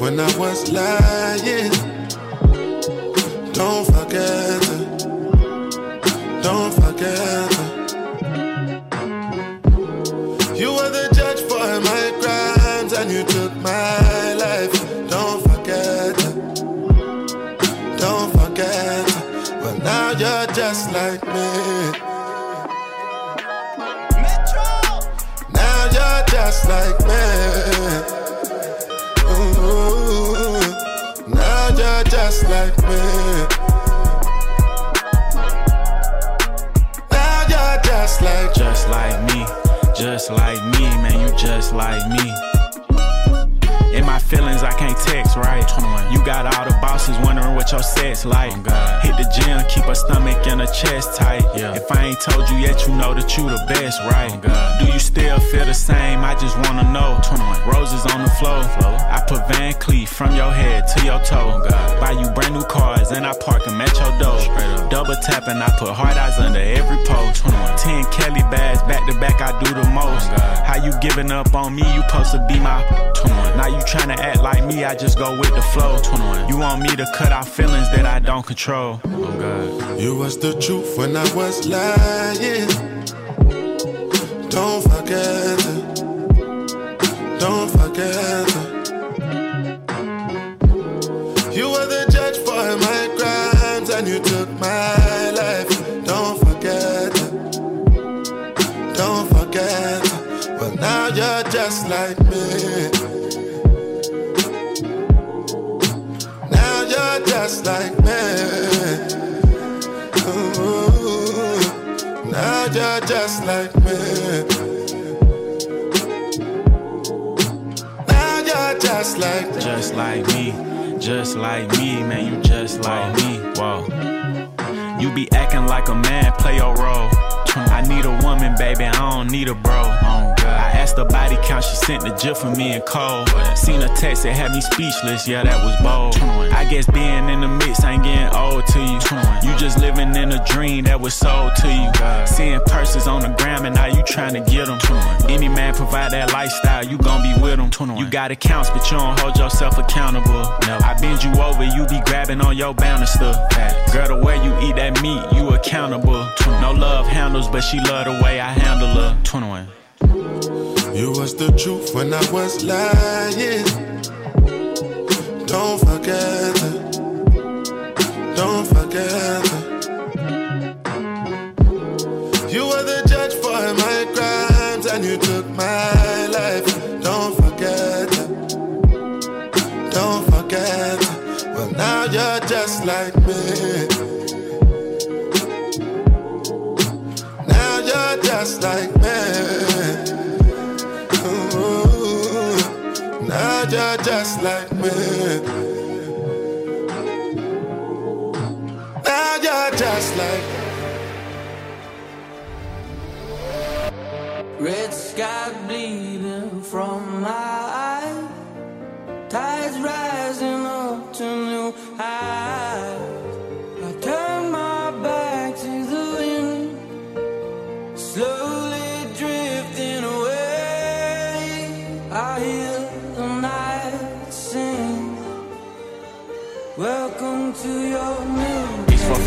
When 0.00 0.20
I 0.20 0.38
was 0.38 0.70
lying. 0.70 1.72
Don't 3.52 3.84
forget 3.86 4.47
just 26.48 26.66
like 26.66 26.98
me. 27.00 27.14
Ooh, 29.28 30.60
now 31.28 31.68
you're 31.76 32.04
just 32.04 32.44
like 32.44 32.74
me. 32.88 33.00
Now 37.10 37.44
you're 37.50 37.82
just 37.82 38.22
like 38.22 38.54
Just 38.54 38.88
like 38.88 39.20
me, 39.30 39.44
just 39.94 40.30
like 40.30 40.64
me, 40.72 40.86
man, 41.02 41.20
you 41.20 41.36
just 41.36 41.74
like 41.74 42.08
me. 42.08 42.57
My 44.08 44.18
feelings, 44.18 44.62
I 44.62 44.72
can't 44.72 44.96
text, 44.96 45.36
right? 45.36 45.68
You 46.10 46.24
got 46.24 46.48
all 46.56 46.64
the 46.64 46.72
bosses 46.80 47.14
wondering 47.18 47.54
what 47.54 47.70
your 47.70 47.82
sex 47.82 48.24
like. 48.24 48.52
Hit 49.04 49.14
the 49.20 49.28
gym, 49.36 49.60
keep 49.68 49.84
a 49.84 49.94
stomach 49.94 50.46
and 50.46 50.62
a 50.62 50.66
chest 50.66 51.14
tight. 51.14 51.44
If 51.54 51.92
I 51.92 52.06
ain't 52.06 52.20
told 52.20 52.48
you 52.48 52.56
yet, 52.56 52.86
you 52.86 52.94
know 52.94 53.12
that 53.12 53.36
you 53.36 53.44
the 53.44 53.62
best, 53.68 54.00
right? 54.08 54.32
Do 54.80 54.90
you 54.90 54.98
still 54.98 55.38
feel 55.52 55.66
the 55.66 55.74
same? 55.74 56.24
I 56.24 56.34
just 56.40 56.56
wanna 56.64 56.90
know. 56.90 57.20
Roses 57.70 58.06
on 58.06 58.22
the 58.24 58.30
floor. 58.40 58.64
I 59.12 59.22
put 59.28 59.46
Van 59.48 59.74
Cleef 59.74 60.08
from 60.08 60.34
your 60.34 60.52
head 60.52 60.86
to 60.96 61.04
your 61.04 61.20
toe. 61.20 61.60
Buy 62.00 62.12
you 62.12 62.30
brand 62.30 62.54
new 62.54 62.64
cars 62.64 63.10
and 63.10 63.26
I 63.26 63.34
park 63.38 63.64
them 63.66 63.78
at 63.80 63.92
your 64.00 64.12
door. 64.18 64.40
Double 64.88 65.16
tapping, 65.22 65.60
I 65.60 65.68
put 65.78 65.90
hard 65.90 66.16
eyes 66.16 66.38
under 66.38 66.60
every 66.60 67.04
post. 67.04 67.44
Ten 67.76 68.04
Kelly 68.06 68.40
bags 68.48 68.80
back 68.88 69.06
to 69.06 69.14
back, 69.20 69.42
I 69.42 69.52
do 69.62 69.74
the 69.74 69.84
most. 69.90 70.28
How 70.64 70.82
you 70.82 70.92
giving 71.00 71.30
up 71.30 71.54
on 71.54 71.74
me? 71.74 71.84
You 71.94 72.02
supposed 72.08 72.32
to 72.32 72.46
be 72.48 72.58
my 72.58 72.80
21. 73.14 73.56
Now 73.58 73.66
you 73.66 73.82
tryna 73.98 74.18
act 74.18 74.42
like 74.42 74.64
me, 74.64 74.84
I 74.84 74.94
just 74.94 75.18
go 75.18 75.38
with 75.38 75.54
the 75.54 75.62
flow. 75.62 75.98
21. 75.98 76.48
You 76.48 76.58
want 76.58 76.82
me 76.82 76.88
to 76.96 77.06
cut 77.14 77.32
out 77.32 77.48
feelings 77.48 77.90
that 77.90 78.06
I 78.06 78.18
don't 78.18 78.46
control. 78.46 79.00
Oh 79.04 79.32
God. 79.38 80.00
You 80.00 80.14
was 80.16 80.38
the 80.38 80.54
truth 80.60 80.96
when 80.96 81.16
I 81.16 81.34
was 81.34 81.66
lying. 81.66 82.68
Don't 84.48 84.82
forget 84.82 85.58
it. 85.72 85.84
Don't 87.40 87.70
forget 87.70 88.46
it. 88.60 88.68
You 91.56 91.70
were 91.70 91.86
the 91.86 92.06
judge 92.10 92.38
for 92.46 92.76
my 92.86 93.02
crimes 93.18 93.90
and 93.90 94.06
you 94.06 94.20
took 94.20 94.48
my 94.60 95.30
life. 95.30 95.68
Don't 96.04 96.38
forget 96.38 97.12
it. 97.24 97.32
Don't 98.96 99.28
forget 99.28 100.04
it. 100.04 100.58
But 100.58 100.74
now 100.76 101.08
you're 101.08 101.42
just 101.50 101.88
like 101.88 102.17
just 107.48 107.64
like 107.64 107.98
me. 108.00 108.12
Now 112.30 112.66
you're 112.66 113.00
just 113.06 113.42
like 113.46 113.74
me. 113.76 114.44
Now 118.06 118.38
you're 118.40 118.78
just 118.78 119.16
like 119.16 119.48
me. 119.54 119.60
Just 119.62 119.94
like 119.94 120.26
me, 120.26 120.52
just 120.98 121.36
like 121.36 121.70
me, 121.78 122.02
man, 122.02 122.34
you 122.34 122.42
just 122.42 122.82
like 122.82 123.16
me. 123.16 123.38
Whoa. 123.56 123.86
You 125.00 125.10
be 125.14 125.32
acting 125.32 125.66
like 125.66 125.88
a 125.88 125.94
man, 125.94 126.32
play 126.32 126.56
your 126.56 126.74
role. 126.76 127.08
I 127.70 127.82
need 127.82 128.04
a 128.04 128.16
woman, 128.22 128.54
baby, 128.58 128.84
I 128.84 128.92
don't 128.92 129.30
need 129.30 129.48
a 129.48 129.54
bro. 129.54 129.82
Oh, 129.82 130.34
God. 130.36 130.44
I 130.44 130.70
asked 130.70 130.96
the 130.96 131.04
body 131.04 131.36
count, 131.42 131.64
she 131.64 131.76
sent 131.76 132.02
the 132.02 132.10
gif 132.10 132.38
for 132.38 132.50
me 132.54 132.72
and 132.72 132.84
Cole. 132.84 133.26
Seen 133.56 133.82
a 133.82 133.88
text 133.96 134.22
that 134.22 134.34
had 134.34 134.52
me 134.52 134.60
speechless, 134.60 135.26
yeah, 135.26 135.42
that 135.42 135.64
was 135.64 135.76
bold. 135.82 136.16
I 136.52 136.68
guess 136.68 136.86
being 136.90 137.28
in 137.28 137.40
the 137.40 137.48
mix 137.48 137.84
ain't 137.84 138.02
getting 138.04 138.34
old 138.36 138.66
to 138.66 138.78
you. 138.80 138.98
You 139.48 139.56
just 139.58 139.78
living 139.78 140.14
in 140.16 140.32
a 140.32 140.44
dream 140.46 140.84
that 140.84 141.00
was 141.00 141.14
sold 141.14 141.52
to 141.56 141.68
you. 141.68 142.26
Seeing 142.26 142.60
purses 142.66 143.06
on 143.06 143.22
the 143.22 143.28
gram 143.38 143.64
and 143.64 143.74
now 143.74 143.86
you 143.86 144.02
trying 144.02 144.34
to 144.34 144.40
get 144.50 144.66
them. 144.66 144.78
Any 145.28 145.48
man 145.48 145.74
provide 145.74 146.12
that 146.12 146.32
lifestyle, 146.32 146.84
you 146.84 146.98
gon' 146.98 147.22
be 147.22 147.40
with 147.40 147.56
them. 147.56 147.96
You 147.96 148.08
got 148.08 148.30
accounts, 148.30 148.70
but 148.70 148.90
you 148.90 148.98
don't 148.98 149.18
hold 149.20 149.36
yourself 149.38 149.78
accountable. 149.78 150.44
I 150.62 150.96
bend 151.00 151.22
you 151.22 151.32
over, 151.40 151.64
you 151.64 151.86
be 151.86 152.00
grabbing 152.06 152.40
on 152.40 152.56
your 152.56 152.74
stuff. 153.06 153.36
Girl, 153.92 154.08
the 154.08 154.24
way 154.24 154.36
you 154.44 154.52
eat 154.68 154.76
that 154.76 155.00
meat, 155.02 155.22
you 155.32 155.48
accountable. 155.50 156.28
No 156.60 156.72
love 156.72 157.06
handles, 157.06 157.47
but 157.50 157.62
she 157.62 157.78
love 157.80 158.04
the 158.06 158.20
way 158.22 158.40
I 158.40 158.52
handle 158.52 158.88
her. 158.88 159.18
21. 159.24 159.68
You 160.94 161.10
was 161.12 161.34
the 161.34 161.50
truth 161.52 161.94
when 161.94 162.12
I 162.12 162.20
was 162.30 162.64
lying. 162.64 163.64
Don't 165.46 165.78
forget 165.78 166.62
it. 166.68 166.92
Don't 168.36 168.66
forget 168.66 169.42
it. 169.56 169.64
You 172.52 172.66
were 172.66 172.84
the 172.92 173.02
judge 173.06 173.34
for 173.34 173.60
my 173.84 173.98
crimes 174.14 174.86
and 174.86 175.04
you 175.04 175.16
took 175.18 175.46
my 175.50 176.26
life. 176.26 176.66
Don't 177.02 177.34
forget 177.36 178.08
it. 178.22 178.28
Don't 179.92 180.24
forget 180.32 180.98
it. 181.00 181.44
Well, 181.54 181.70
now 181.72 182.04
you're 182.04 182.40
just 182.48 182.84
like 182.84 183.16
me. 183.26 183.67
Just 188.48 188.62
like 188.62 188.94
me. 189.04 189.18
Ooh, 191.26 192.56
now 193.26 193.62
you're 193.72 193.98
just 193.98 194.42
like 194.42 194.72
me. 194.72 194.90
Now 199.04 199.36
you're 199.44 199.72
just 199.76 200.16
like 200.16 200.44
Red 204.60 204.94
sky 204.94 205.52
bleeding 205.66 206.62
from 206.62 207.20
my 207.20 207.28
eyes. 207.28 208.28
Tides 209.28 209.78
rising 209.78 210.64
up 210.66 211.12
to 211.12 211.24
new 211.24 211.74
highs. 211.98 213.07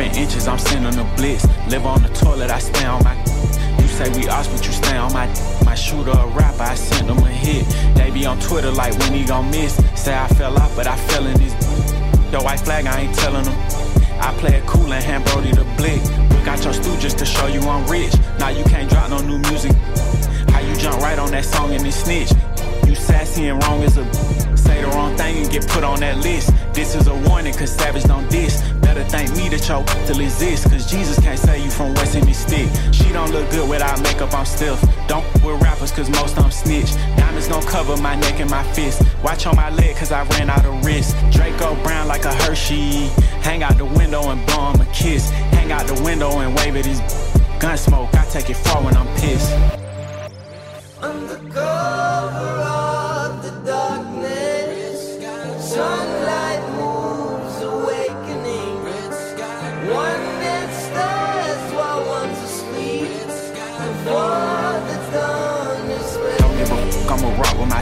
Inches, 0.06 0.48
I'm 0.48 0.58
sending 0.58 1.00
a 1.00 1.04
blitz. 1.16 1.46
Live 1.70 1.86
on 1.86 2.02
the 2.04 2.10
toilet, 2.10 2.50
I 2.50 2.60
stay 2.60 2.86
on 2.86 3.04
my. 3.04 3.16
You 3.80 3.88
say 3.88 4.10
we 4.18 4.28
ops, 4.28 4.48
but 4.48 4.66
you 4.66 4.72
stay 4.72 4.98
on 4.98 5.14
my. 5.14 5.28
My 5.66 5.76
shooter 5.76 6.12
a 6.12 6.28
rapper, 6.28 6.64
I 6.64 6.76
sent 6.76 7.08
them 7.08 7.20
a 7.20 7.30
hit. 7.30 7.66
They 7.96 8.12
be 8.12 8.26
on 8.26 8.40
Twitter 8.40 8.72
like 8.72 8.98
when 9.00 9.14
he 9.14 9.26
gon' 9.26 9.50
miss. 9.52 9.76
Say 9.96 10.16
I 10.16 10.28
fell 10.28 10.58
off, 10.58 10.76
but 10.76 10.88
I 10.88 10.98
fell 10.98 11.26
in 11.26 11.38
this. 11.38 11.54
The 12.32 12.40
white 12.42 12.60
flag, 12.60 12.88
I 12.88 13.02
ain't 13.02 13.16
telling 13.16 13.44
them. 13.44 13.58
I 14.22 14.34
play 14.38 14.58
it 14.58 14.66
cool 14.68 14.94
and 14.94 15.04
hand 15.04 15.26
Brody 15.26 15.52
the 15.52 15.66
blick. 15.78 16.02
Got 16.46 16.64
your 16.64 16.74
stooges 16.74 17.16
to 17.18 17.26
show 17.26 17.48
you 17.48 17.62
I'm 17.62 17.86
rich. 17.86 18.14
Now 18.40 18.50
you 18.50 18.64
can't 18.64 18.90
drop 18.90 19.10
no 19.10 19.22
new 19.22 19.38
music. 19.50 19.74
How 20.50 20.60
you 20.60 20.76
jump 20.76 21.02
right 21.02 21.20
on 21.20 21.32
that 21.32 21.46
song 21.46 21.72
and 21.74 21.84
then 21.84 21.92
snitch. 21.92 22.32
You 22.88 22.96
sassy 22.96 23.48
and 23.48 23.62
wrong 23.64 23.84
as 23.84 23.98
a 23.98 24.06
say 24.58 24.82
the 24.82 24.88
wrong 24.88 25.16
thing 25.18 25.38
and 25.38 25.52
get 25.52 25.68
put 25.68 25.84
on 25.84 26.00
that 26.00 26.18
list. 26.18 26.52
This 26.74 26.96
is 26.96 27.08
a 27.08 27.16
warning, 27.30 27.54
cause 27.54 27.72
savage 27.72 28.04
don't 28.04 28.30
diss. 28.30 28.62
Better 28.92 29.06
thank 29.06 29.32
me 29.38 29.48
that 29.48 29.66
your 29.70 29.88
still 30.04 30.20
exist, 30.20 30.70
cause 30.70 30.86
Jesus 30.92 31.18
can't 31.18 31.40
save 31.40 31.64
you 31.64 31.72
from 31.72 31.94
wasting 31.94 32.28
his 32.28 32.40
stick. 32.40 32.68
She 32.92 33.14
don't 33.14 33.32
look 33.32 33.50
good 33.50 33.70
without 33.70 34.02
makeup, 34.02 34.34
I'm 34.34 34.44
stiff. 34.44 34.84
Don't 35.08 35.24
with 35.36 35.62
rappers, 35.62 35.94
cause 35.94 36.10
most 36.10 36.38
I'm 36.38 36.52
snitch. 36.52 36.94
Diamonds 37.16 37.48
don't 37.48 37.66
cover 37.66 37.96
my 38.02 38.16
neck 38.16 38.42
and 38.42 38.50
my 38.52 38.64
fist. 38.74 39.02
Watch 39.24 39.46
on 39.46 39.56
my 39.56 39.70
leg, 39.70 39.96
cause 39.96 40.12
I 40.12 40.24
ran 40.36 40.50
out 40.50 40.66
of 40.66 40.86
wrist. 40.86 41.16
Draco 41.32 41.82
Brown 41.84 42.10
like 42.10 42.26
a 42.26 42.34
Hershey. 42.44 43.08
Hang 43.48 43.64
out 43.64 43.78
the 43.78 43.86
window 43.86 44.30
and 44.30 44.46
blow 44.48 44.74
him 44.74 44.82
a 44.82 44.86
kiss. 44.92 45.30
Hang 45.56 45.72
out 45.72 45.88
the 45.88 46.04
window 46.04 46.40
and 46.40 46.54
wave 46.58 46.76
at 46.76 46.86
his 46.86 47.00
gun 47.62 47.78
smoke. 47.78 48.14
I 48.14 48.26
take 48.26 48.50
it 48.50 48.58
far 48.58 48.84
when 48.84 48.98
I'm 48.98 49.08
pissed. 49.22 49.81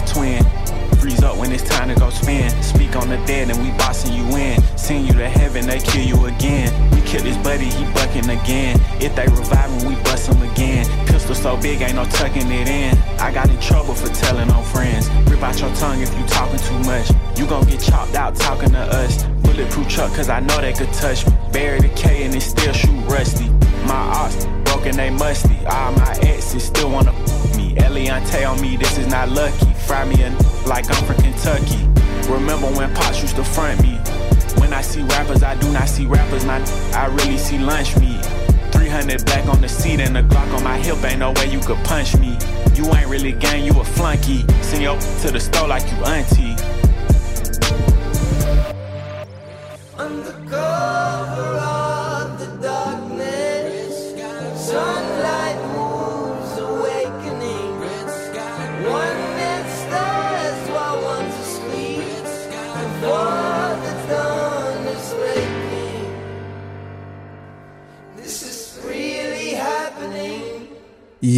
Twin. 0.10 0.44
Freeze 1.00 1.24
up 1.24 1.38
when 1.38 1.52
it's 1.52 1.64
time 1.64 1.88
to 1.88 1.96
go 1.96 2.10
spin. 2.10 2.50
Speak 2.62 2.96
on 2.96 3.10
the 3.10 3.18
dead 3.26 3.50
and 3.50 3.62
we 3.64 3.72
bossing 3.78 4.14
you 4.14 4.26
in. 4.36 4.62
Send 4.78 5.08
you 5.08 5.14
to 5.14 5.30
heaven, 5.30 5.66
they 5.68 5.80
kill 5.80 6.04
you 6.04 6.26
again. 6.26 6.70
We 6.92 7.02
kill 7.02 7.24
this 7.24 7.38
buddy, 7.38 7.66
he 7.66 7.86
bucking 7.94 8.30
again. 8.30 8.80
If 9.00 9.16
they 9.16 9.28
revive 9.28 9.70
him, 9.72 9.88
we 9.88 9.96
bust 10.04 10.28
him 10.28 10.42
again. 10.52 10.86
Pistol 11.08 11.36
so 11.36 11.58
big, 11.58 11.82
ain't 11.82 11.96
no 11.96 12.06
tucking 12.06 12.52
it 12.52 12.68
in. 12.68 12.98
I 13.20 13.32
got 13.32 13.50
in 13.50 13.60
trouble 13.60 13.94
for 13.94 14.10
telling 14.10 14.50
on 14.50 14.64
friends. 14.66 15.10
Rip 15.30 15.42
out 15.42 15.60
your 15.60 15.74
tongue 15.76 16.02
if 16.02 16.14
you 16.18 16.26
talking 16.26 16.60
too 16.60 16.80
much. 16.80 17.10
You 17.38 17.46
gon' 17.46 17.66
get 17.66 17.80
chopped 17.80 18.16
out 18.16 18.36
talking 18.36 18.72
to 18.72 18.80
us. 18.80 19.24
Bulletproof 19.44 19.88
truck, 19.88 20.14
cause 20.14 20.30
I 20.30 20.40
know 20.42 20.60
they 20.60 20.74
could 20.74 20.92
touch 20.92 21.26
me. 21.26 21.34
Bury 21.54 21.80
the 21.80 21.90
K 21.90 22.24
and 22.26 22.36
it 22.36 22.42
still 22.42 22.74
shoot 22.74 23.06
rusty. 23.06 23.50
My 23.86 23.96
ops 23.96 24.46
broken, 24.66 24.98
they 24.98 25.12
musty. 25.12 25.58
All 25.66 25.92
my 25.94 26.18
exes 26.24 26.64
still 26.64 26.90
wanna 26.90 27.14
me. 27.56 27.76
Eliantte 27.76 28.50
on 28.50 28.60
me, 28.62 28.76
this 28.76 28.98
is 28.98 29.08
not 29.08 29.30
lucky. 29.30 29.68
Fry 29.90 30.06
me 30.06 30.22
a 30.22 30.28
n- 30.28 30.38
like 30.68 30.86
I'm 30.88 31.04
from 31.04 31.16
Kentucky. 31.16 31.84
Remember 32.32 32.68
when 32.78 32.94
Pops 32.94 33.24
used 33.24 33.36
to 33.38 33.44
front 33.44 33.82
me? 33.82 33.96
When 34.62 34.72
I 34.72 34.82
see 34.82 35.02
rappers, 35.02 35.42
I 35.42 35.56
do 35.56 35.68
not 35.72 35.90
see 35.90 36.06
rappers, 36.06 36.46
not 36.46 36.62
I 36.94 37.08
really 37.08 37.40
see 37.40 37.58
lunch 37.58 37.98
meat. 37.98 38.24
300 38.72 39.26
black 39.26 39.48
on 39.48 39.62
the 39.62 39.68
seat 39.68 40.00
and 40.00 40.16
a 40.16 40.22
Glock 40.22 40.54
on 40.56 40.64
my 40.64 40.78
hip, 40.78 41.04
ain't 41.04 41.18
no 41.18 41.32
way 41.32 41.48
you 41.48 41.60
could 41.60 41.84
punch 41.86 42.16
me. 42.18 42.38
You 42.76 42.86
ain't 42.94 43.08
really 43.08 43.32
gang, 43.32 43.64
you 43.64 43.72
a 43.82 43.84
flunky. 43.84 44.46
Send 44.62 44.84
your 44.84 45.00
to 45.22 45.32
the 45.32 45.40
store 45.40 45.68
like 45.68 45.82
you 45.92 45.98
auntie. 46.06 46.56
Undercover 49.98 51.49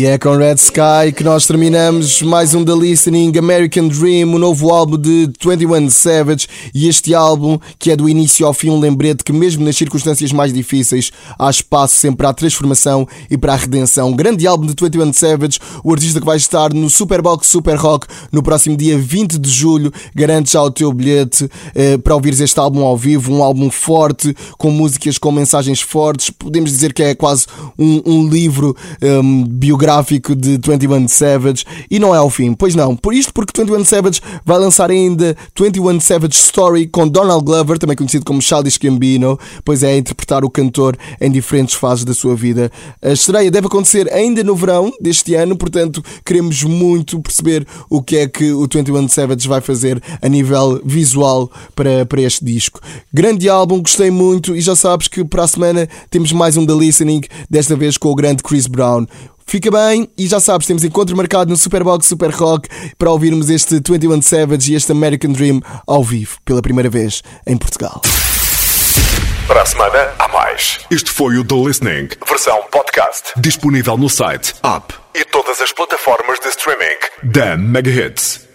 E 0.01 0.05
é 0.07 0.17
com 0.17 0.35
Red 0.35 0.55
Sky 0.55 1.13
que 1.15 1.23
nós 1.23 1.45
terminamos 1.45 2.23
mais 2.23 2.55
um 2.55 2.63
da 2.63 2.73
Listening 2.73 3.37
American 3.37 3.87
Dream, 3.87 4.33
o 4.33 4.39
novo 4.39 4.71
álbum 4.71 4.97
de 4.97 5.29
21 5.39 5.91
Savage. 5.91 6.47
E 6.73 6.87
este 6.87 7.13
álbum, 7.13 7.59
que 7.77 7.91
é 7.91 7.95
do 7.95 8.09
início 8.09 8.47
ao 8.47 8.51
fim, 8.51 8.71
um 8.71 8.79
lembrete 8.79 9.23
que, 9.23 9.31
mesmo 9.31 9.63
nas 9.63 9.77
circunstâncias 9.77 10.31
mais 10.31 10.51
difíceis, 10.51 11.11
há 11.37 11.47
espaço 11.47 11.97
sempre 11.97 12.17
para 12.17 12.29
a 12.29 12.33
transformação 12.33 13.07
e 13.29 13.37
para 13.37 13.53
a 13.53 13.55
redenção. 13.55 14.09
Um 14.09 14.15
grande 14.15 14.47
álbum 14.47 14.65
de 14.65 14.73
21 14.73 15.13
Savage, 15.13 15.59
o 15.83 15.93
artista 15.93 16.19
que 16.19 16.25
vai 16.25 16.37
estar 16.37 16.73
no 16.73 16.89
Superbox 16.89 17.45
Super 17.45 17.75
Rock 17.75 18.07
no 18.31 18.41
próximo 18.41 18.75
dia 18.75 18.97
20 18.97 19.37
de 19.37 19.51
julho. 19.51 19.93
Garante 20.15 20.53
já 20.53 20.63
o 20.63 20.71
teu 20.71 20.91
bilhete 20.91 21.47
eh, 21.75 21.99
para 21.99 22.15
ouvires 22.15 22.39
este 22.39 22.59
álbum 22.59 22.83
ao 22.83 22.97
vivo, 22.97 23.31
um 23.31 23.43
álbum 23.43 23.69
forte, 23.69 24.35
com 24.57 24.71
músicas 24.71 25.19
com 25.19 25.31
mensagens 25.31 25.79
fortes. 25.79 26.31
Podemos 26.31 26.71
dizer 26.71 26.91
que 26.91 27.03
é 27.03 27.13
quase 27.13 27.45
um, 27.77 28.01
um 28.03 28.27
livro 28.27 28.75
um, 28.99 29.43
biográfico 29.45 29.90
de 30.35 30.59
21 30.63 31.07
Savage 31.07 31.65
e 31.89 31.99
não 31.99 32.13
é 32.13 32.17
ao 32.17 32.29
fim, 32.29 32.53
pois 32.53 32.75
não. 32.75 32.95
Por 32.95 33.13
isto, 33.13 33.33
porque 33.33 33.59
21 33.59 33.83
Savage 33.83 34.21
vai 34.45 34.57
lançar 34.57 34.89
ainda 34.89 35.35
21 35.59 35.99
Savage 35.99 36.35
Story 36.35 36.87
com 36.87 37.07
Donald 37.07 37.43
Glover, 37.43 37.77
também 37.77 37.95
conhecido 37.95 38.25
como 38.25 38.41
Childish 38.41 38.77
Gambino, 38.77 39.39
pois 39.63 39.83
é 39.83 39.91
a 39.91 39.97
interpretar 39.97 40.43
o 40.45 40.49
cantor 40.49 40.97
em 41.19 41.29
diferentes 41.31 41.75
fases 41.75 42.05
da 42.05 42.13
sua 42.13 42.35
vida. 42.35 42.71
A 43.01 43.11
estreia 43.11 43.51
deve 43.51 43.67
acontecer 43.67 44.11
ainda 44.11 44.43
no 44.43 44.55
verão 44.55 44.91
deste 45.01 45.35
ano, 45.35 45.57
portanto, 45.57 46.03
queremos 46.25 46.63
muito 46.63 47.19
perceber 47.21 47.65
o 47.89 48.01
que 48.01 48.17
é 48.17 48.27
que 48.27 48.51
o 48.51 48.67
21 48.71 49.07
Savage 49.07 49.47
vai 49.47 49.61
fazer 49.61 50.01
a 50.21 50.29
nível 50.29 50.81
visual 50.83 51.51
para, 51.75 52.05
para 52.05 52.21
este 52.21 52.43
disco. 52.43 52.79
Grande 53.13 53.49
álbum, 53.49 53.81
gostei 53.81 54.11
muito 54.11 54.55
e 54.55 54.61
já 54.61 54.75
sabes 54.75 55.07
que 55.07 55.23
para 55.23 55.43
a 55.43 55.47
semana 55.47 55.87
temos 56.09 56.31
mais 56.31 56.57
um 56.57 56.65
da 56.65 56.73
Listening, 56.73 57.21
desta 57.49 57.75
vez 57.75 57.97
com 57.97 58.09
o 58.09 58.15
grande 58.15 58.43
Chris 58.43 58.67
Brown. 58.67 59.05
Fica 59.45 59.69
bem 59.71 60.07
e 60.17 60.27
já 60.27 60.39
sabes, 60.39 60.67
temos 60.67 60.83
encontro 60.83 61.15
marcado 61.15 61.49
no 61.49 61.57
Superbox 61.57 62.05
Super 62.05 62.31
Rock 62.31 62.69
para 62.97 63.11
ouvirmos 63.11 63.49
este 63.49 63.75
21 63.75 64.21
Savage 64.21 64.71
e 64.71 64.75
este 64.75 64.91
American 64.91 65.31
Dream 65.31 65.61
ao 65.85 66.03
vivo, 66.03 66.37
pela 66.45 66.61
primeira 66.61 66.89
vez 66.89 67.21
em 67.45 67.57
Portugal. 67.57 68.01
Para 69.47 69.63
a 69.63 69.65
semana, 69.65 70.13
há 70.17 70.27
mais. 70.29 70.79
Este 70.89 71.11
foi 71.11 71.37
o 71.37 71.43
The 71.43 71.55
Listening, 71.55 72.09
versão 72.27 72.61
podcast. 72.71 73.33
Disponível 73.37 73.97
no 73.97 74.09
site, 74.09 74.53
app 74.63 74.93
e 75.13 75.25
todas 75.25 75.59
as 75.61 75.73
plataformas 75.73 76.39
de 76.39 76.47
streaming 76.49 76.97
da 77.23 77.57
Mega 77.57 77.89
Hits. 77.89 78.50